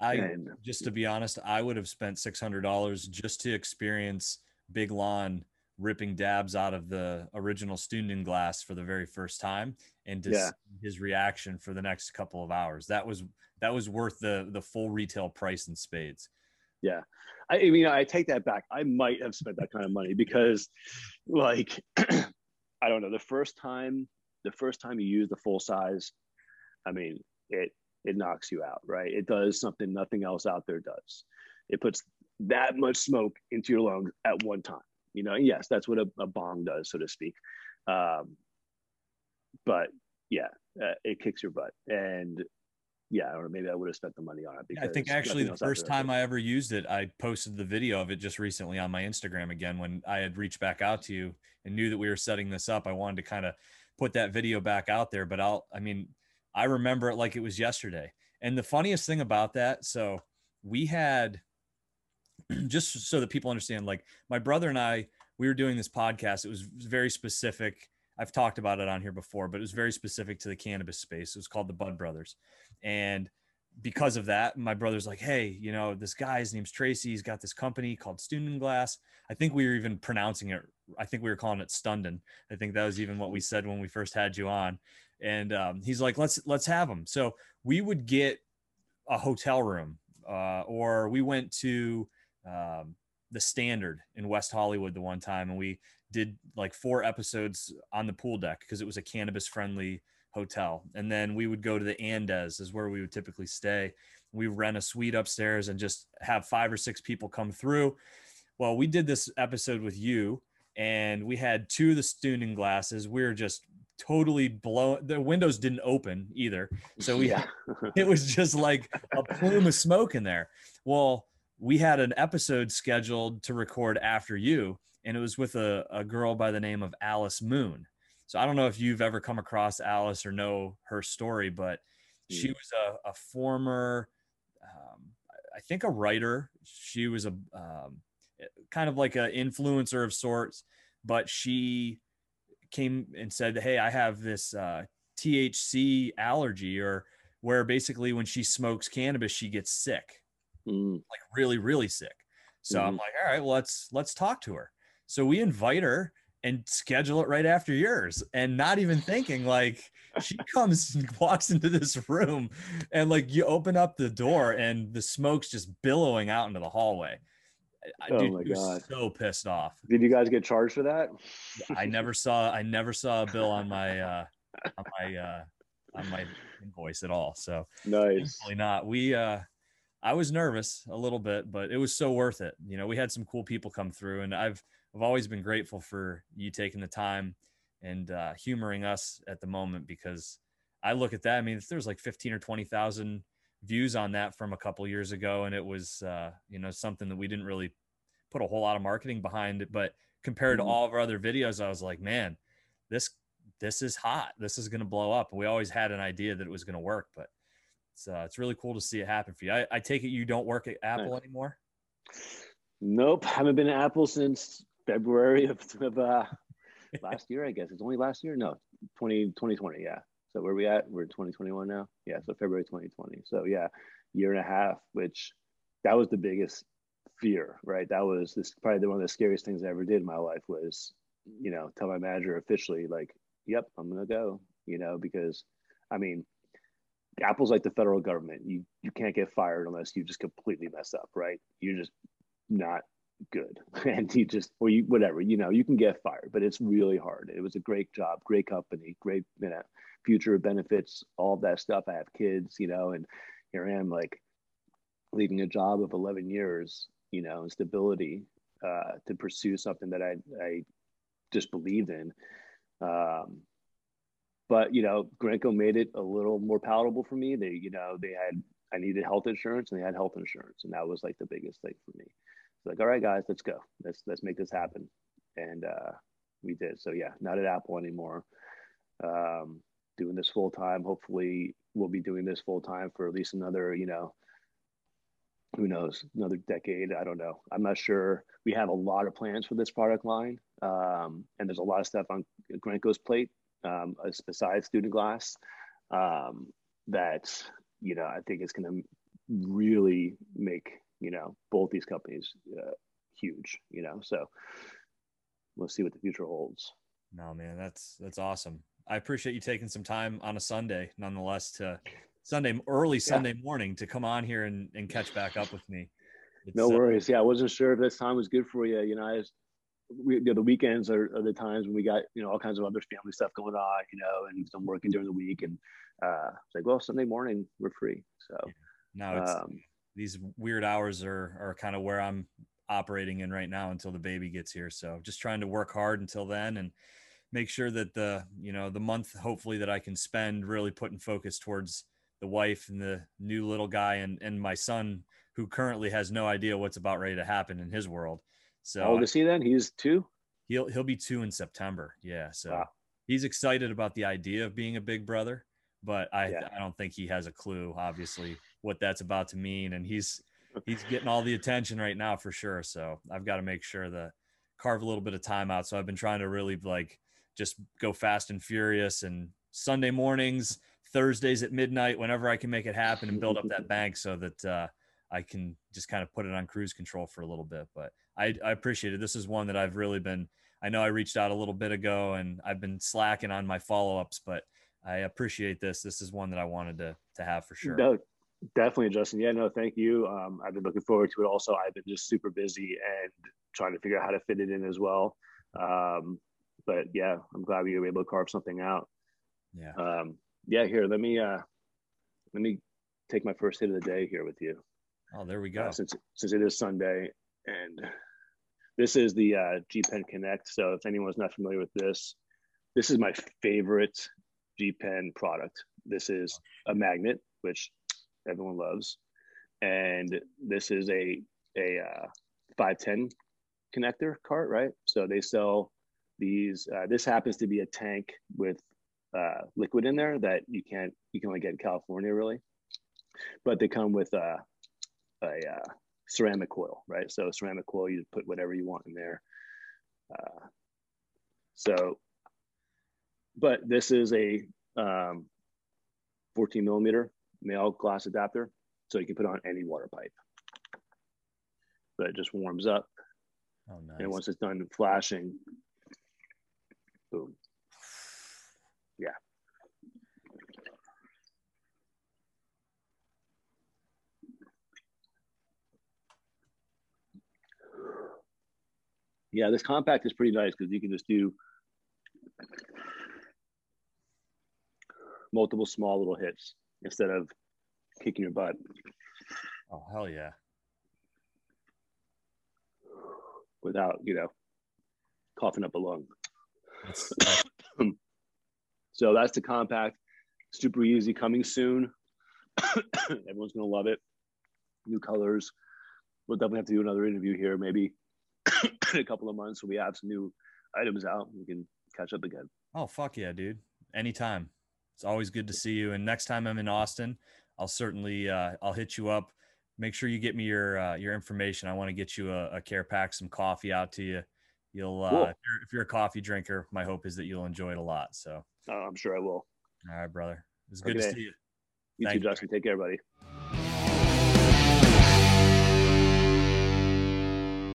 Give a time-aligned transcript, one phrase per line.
[0.00, 3.52] I and, just to be honest, I would have spent six hundred dollars just to
[3.52, 4.38] experience
[4.72, 5.44] Big Lon
[5.78, 9.74] ripping dabs out of the original Stündenglass glass for the very first time
[10.06, 10.50] and to yeah.
[10.82, 12.86] his reaction for the next couple of hours.
[12.86, 13.24] That was
[13.60, 16.28] that was worth the the full retail price in spades.
[16.82, 17.00] Yeah.
[17.50, 18.64] I, I mean, I take that back.
[18.70, 20.68] I might have spent that kind of money because
[21.26, 24.08] like I don't know, the first time
[24.44, 26.12] the first time you use the full size,
[26.86, 27.18] I mean,
[27.50, 27.72] it
[28.04, 29.12] it knocks you out, right?
[29.12, 31.24] It does something nothing else out there does.
[31.68, 32.02] It puts
[32.40, 34.78] that much smoke into your lungs at one time.
[35.12, 37.34] You know, yes, that's what a, a bong does, so to speak.
[37.86, 38.36] Um,
[39.66, 39.88] but
[40.30, 40.48] yeah,
[40.82, 41.72] uh, it kicks your butt.
[41.88, 42.42] And
[43.10, 44.66] yeah, or maybe I would have spent the money on it.
[44.68, 48.00] Because I think actually the first time I ever used it, I posted the video
[48.00, 51.14] of it just recently on my Instagram again when I had reached back out to
[51.14, 51.34] you
[51.64, 52.86] and knew that we were setting this up.
[52.86, 53.54] I wanted to kind of
[53.98, 56.08] put that video back out there, but I'll, I mean,
[56.54, 58.12] I remember it like it was yesterday.
[58.42, 60.20] And the funniest thing about that, so
[60.62, 61.40] we had
[62.66, 65.06] just so that people understand, like my brother and I,
[65.38, 66.44] we were doing this podcast.
[66.44, 67.88] It was very specific.
[68.18, 70.98] I've talked about it on here before, but it was very specific to the cannabis
[70.98, 71.34] space.
[71.34, 72.36] It was called the Bud Brothers.
[72.82, 73.30] And
[73.80, 77.10] because of that, my brother's like, hey, you know, this guy, his name's Tracey.
[77.10, 78.98] He's got this company called Stündenglass.
[79.30, 80.62] I think we were even pronouncing it.
[80.98, 82.20] I think we were calling it Stunden.
[82.50, 84.78] I think that was even what we said when we first had you on.
[85.22, 87.04] And um, he's like, let's let's have him.
[87.06, 88.38] So we would get
[89.08, 89.98] a hotel room,
[90.28, 92.08] uh, or we went to
[92.46, 92.94] um,
[93.30, 95.78] the Standard in West Hollywood the one time, and we
[96.12, 100.82] did like four episodes on the pool deck because it was a cannabis friendly hotel.
[100.94, 103.92] And then we would go to the Andaz, is where we would typically stay.
[104.32, 107.96] We rent a suite upstairs and just have five or six people come through.
[108.58, 110.42] Well, we did this episode with you,
[110.76, 113.08] and we had two of the Stundenglasses.
[113.08, 113.64] We were just
[114.00, 115.06] totally blown.
[115.06, 117.44] The windows didn't open either, so we yeah.
[117.96, 120.48] it was just like a plume of smoke in there.
[120.84, 121.26] Well,
[121.58, 126.04] we had an episode scheduled to record after you, and it was with a, a
[126.04, 127.86] girl by the name of Alice Moon.
[128.26, 131.80] So I don't know if you've ever come across Alice or know her story, but
[132.30, 132.52] she hmm.
[132.52, 132.70] was
[133.04, 134.08] a, a former,
[134.62, 135.00] um,
[135.54, 136.50] I think, a writer.
[136.64, 137.98] She was a um,
[138.70, 140.64] kind of like an influencer of sorts,
[141.04, 141.98] but she
[142.70, 144.84] came and said, "Hey, I have this uh,
[145.18, 147.04] THC allergy," or
[147.40, 150.20] where basically when she smokes cannabis, she gets sick
[150.68, 150.94] mm.
[150.94, 152.14] like really, really sick.
[152.62, 152.88] So mm-hmm.
[152.88, 154.70] I'm like, all right, well, let's let's talk to her.
[155.06, 156.12] So we invite her
[156.42, 159.82] and schedule it right after yours and not even thinking like
[160.22, 162.48] she comes and walks into this room
[162.92, 166.68] and like you open up the door and the smoke's just billowing out into the
[166.68, 167.18] hallway
[168.10, 168.82] oh Dude, my god.
[168.88, 169.78] so pissed off.
[169.88, 171.10] Did you guys get charged for that?
[171.76, 174.24] I never saw i never saw a bill on my uh
[174.78, 175.42] on my uh
[175.94, 176.24] on my
[176.62, 177.34] invoice at all.
[177.36, 178.38] So nice.
[178.50, 178.86] not.
[178.86, 179.40] We uh
[180.02, 182.54] I was nervous a little bit, but it was so worth it.
[182.66, 184.62] You know, we had some cool people come through, and I've
[184.94, 187.34] I've always been grateful for you taking the time
[187.82, 190.38] and uh, humoring us at the moment because
[190.82, 191.38] I look at that.
[191.38, 193.22] I mean, if there's like fifteen or twenty thousand
[193.64, 197.08] views on that from a couple years ago, and it was uh, you know something
[197.08, 197.72] that we didn't really
[198.30, 200.66] put a whole lot of marketing behind it, but compared mm-hmm.
[200.66, 202.36] to all of our other videos, I was like, man,
[202.90, 203.10] this
[203.60, 204.32] this is hot.
[204.38, 205.32] This is going to blow up.
[205.32, 207.28] We always had an idea that it was going to work, but
[207.92, 209.52] it's uh, it's really cool to see it happen for you.
[209.52, 211.56] I, I take it you don't work at Apple anymore.
[212.80, 216.24] Nope, haven't been at Apple since February of, of uh,
[217.02, 217.44] last year.
[217.44, 218.36] I guess it's only last year.
[218.36, 218.56] No,
[218.98, 219.82] 20, 2020.
[219.82, 219.98] Yeah.
[220.32, 220.88] So where we at?
[220.88, 221.88] We're 2021 now.
[222.06, 222.18] Yeah.
[222.26, 223.22] So February 2020.
[223.26, 223.68] So yeah,
[224.14, 224.78] year and a half.
[224.92, 225.32] Which
[225.84, 226.64] that was the biggest
[227.20, 227.88] fear, right?
[227.88, 230.42] That was this probably one of the scariest things I ever did in my life
[230.48, 230.92] was,
[231.40, 233.14] you know, tell my manager officially like,
[233.46, 235.44] "Yep, I'm gonna go." You know, because
[235.90, 236.24] I mean,
[237.22, 238.42] Apple's like the federal government.
[238.46, 241.40] You you can't get fired unless you just completely mess up, right?
[241.60, 241.92] You're just
[242.48, 242.82] not
[243.32, 246.60] good, and you just or you whatever you know you can get fired, but it's
[246.60, 247.30] really hard.
[247.34, 249.62] It was a great job, great company, great you know
[250.04, 251.84] future benefits, all that stuff.
[251.88, 253.06] I have kids, you know, and
[253.52, 254.20] here I am like
[255.12, 258.24] leaving a job of 11 years, you know, and stability
[258.64, 260.64] uh, to pursue something that I I
[261.32, 262.12] just believed in.
[262.80, 263.38] Um,
[264.48, 267.36] but you know, Grenco made it a little more palatable for me.
[267.36, 268.42] They, you know, they had
[268.72, 271.60] I needed health insurance and they had health insurance, and that was like the biggest
[271.62, 272.04] thing for me.
[272.04, 273.58] It's like, all right, guys, let's go.
[273.84, 274.88] Let's let's make this happen.
[275.36, 275.92] And uh,
[276.42, 276.80] we did.
[276.80, 278.24] So yeah, not at Apple anymore.
[279.02, 279.60] Um,
[280.00, 280.82] doing this full time.
[280.82, 284.14] Hopefully, we'll be doing this full time for at least another, you know,
[285.56, 286.92] who knows, another decade.
[286.92, 287.40] I don't know.
[287.52, 288.24] I'm not sure.
[288.46, 291.80] We have a lot of plans for this product line, um, and there's a lot
[291.80, 292.24] of stuff on
[292.60, 293.30] Grenco's plate
[293.64, 293.94] um,
[294.26, 295.36] besides Stundenglass
[295.90, 296.46] um,
[296.88, 297.30] that
[297.82, 298.88] you know I think is going to
[299.28, 300.70] really make
[301.00, 302.72] you know both these companies uh,
[303.14, 303.58] huge.
[303.70, 304.28] You know, so
[305.56, 306.72] we'll see what the future holds.
[307.12, 308.60] No, man, that's that's awesome.
[308.90, 311.78] I appreciate you taking some time on a Sunday, nonetheless, to
[312.24, 313.42] Sunday early Sunday yeah.
[313.42, 315.88] morning to come on here and, and catch back up with me.
[316.44, 317.08] It's, no uh, worries.
[317.08, 318.80] Uh, yeah, I wasn't sure if this time was good for you.
[318.80, 319.30] You know, I was,
[320.04, 322.38] we, you know, the weekends are, are, the times when we got you know all
[322.38, 323.82] kinds of other family stuff going on.
[323.92, 325.56] You know, and I'm working during the week, and
[326.04, 328.02] uh, it's like, well, Sunday morning we're free.
[328.28, 329.12] So yeah.
[329.12, 329.60] no, um,
[329.94, 332.26] these weird hours are are kind of where I'm
[332.68, 334.70] operating in right now until the baby gets here.
[334.70, 336.72] So just trying to work hard until then and
[337.32, 340.98] make sure that the you know the month hopefully that I can spend really putting
[340.98, 341.84] focus towards
[342.20, 345.04] the wife and the new little guy and and my son
[345.36, 348.20] who currently has no idea what's about ready to happen in his world.
[348.62, 349.42] So how old is he then?
[349.42, 350.06] He's two.
[350.48, 351.94] He'll he'll be two in September.
[352.02, 352.30] Yeah.
[352.32, 352.68] So wow.
[353.06, 355.46] he's excited about the idea of being a big brother,
[355.82, 356.48] but I yeah.
[356.54, 359.72] I don't think he has a clue, obviously, what that's about to mean.
[359.72, 360.20] And he's
[360.66, 362.62] he's getting all the attention right now for sure.
[362.62, 364.10] So I've got to make sure that
[364.60, 365.66] carve a little bit of time out.
[365.66, 366.98] So I've been trying to really like
[367.36, 370.58] just go fast and furious and Sunday mornings,
[370.92, 374.16] Thursdays at midnight, whenever I can make it happen and build up that bank so
[374.16, 374.66] that uh,
[375.10, 377.66] I can just kind of put it on cruise control for a little bit.
[377.74, 379.00] But I, I appreciate it.
[379.00, 380.28] This is one that I've really been,
[380.62, 383.58] I know I reached out a little bit ago and I've been slacking on my
[383.58, 384.44] follow ups, but
[384.84, 385.82] I appreciate this.
[385.82, 387.76] This is one that I wanted to, to have for sure.
[387.76, 387.98] No,
[388.54, 389.20] definitely, Justin.
[389.20, 390.06] Yeah, no, thank you.
[390.06, 391.26] Um, I've been looking forward to it.
[391.26, 393.10] Also, I've been just super busy and
[393.54, 395.16] trying to figure out how to fit it in as well.
[395.58, 396.18] Um,
[396.70, 398.88] but yeah, I'm glad we were able to carve something out.
[399.52, 399.72] Yeah.
[399.76, 400.14] Um,
[400.46, 400.66] yeah.
[400.66, 401.38] Here, let me uh,
[402.32, 402.58] let me
[403.10, 404.56] take my first hit of the day here with you.
[405.16, 405.62] Oh, there we go.
[405.62, 407.10] Uh, since since it is Sunday,
[407.46, 407.80] and
[408.78, 410.48] this is the uh, G Pen Connect.
[410.48, 412.14] So if anyone's not familiar with this,
[412.76, 413.12] this is my
[413.42, 413.98] favorite
[414.56, 415.64] G Pen product.
[415.84, 417.72] This is a magnet, which
[418.28, 418.96] everyone loves,
[419.60, 421.20] and this is a
[421.58, 422.06] a uh,
[422.58, 423.08] 510
[423.76, 424.70] connector cart, right?
[424.84, 425.72] So they sell
[426.20, 426.68] these.
[426.72, 428.58] Uh, this happens to be a tank with
[429.16, 432.40] uh, liquid in there that you can't you can only get in California really,
[433.44, 434.36] but they come with uh,
[435.24, 435.72] a, uh,
[436.08, 437.10] ceramic coil, right?
[437.10, 439.22] So ceramic coil, you put whatever you want in there.
[440.12, 440.46] Uh,
[441.54, 441.98] so,
[443.36, 444.42] but this is a
[444.76, 445.26] um,
[446.36, 447.10] 14 millimeter
[447.42, 448.50] male glass adapter,
[448.88, 450.12] so you can put on any water pipe.
[451.98, 452.86] But it just warms up.
[453.70, 453.96] Oh, nice.
[454.00, 455.34] And once it's done flashing,
[457.10, 457.34] boom.
[458.98, 459.08] Yeah.
[469.32, 471.32] Yeah, this Kompact is pretty nice because you can just do
[475.32, 476.54] multiple small little hits
[476.84, 477.28] instead of
[478.02, 478.56] kicking your butt.
[479.72, 480.30] Oh hell yeah!
[483.62, 484.32] Without you know
[485.38, 486.06] coughing up a lung.
[489.00, 489.92] So that's the Kompact,
[490.52, 491.90] super easy, coming soon.
[493.10, 493.98] Everyone's gonna love it.
[494.84, 495.50] New colors.
[496.28, 497.94] We'll definitely have to do another interview here, maybe
[498.92, 500.30] in a couple of months when we have some new
[500.78, 501.28] items out.
[501.34, 501.66] We can
[501.96, 502.50] catch up again.
[502.74, 503.60] Oh fuck yeah, dude!
[503.94, 504.50] Anytime.
[504.96, 505.94] It's always good to see you.
[505.94, 507.16] And next time I'm in Austin,
[507.58, 509.32] I'll certainly uh, I'll hit you up.
[509.78, 511.70] Make sure you get me your uh, your information.
[511.70, 514.22] I want to get you a, a, care pack, some coffee out to you
[514.72, 515.22] you'll uh, cool.
[515.24, 517.82] if, you're, if, you're, a coffee drinker my hope is that you'll enjoy it a
[517.82, 518.44] lot so.
[518.70, 519.44] Uh, i'm sure i will.
[519.90, 520.44] All right brother.
[520.70, 521.06] It's good okay.
[521.08, 521.32] to see you.
[521.98, 522.48] You Thank too justin.
[522.48, 522.98] Take care buddy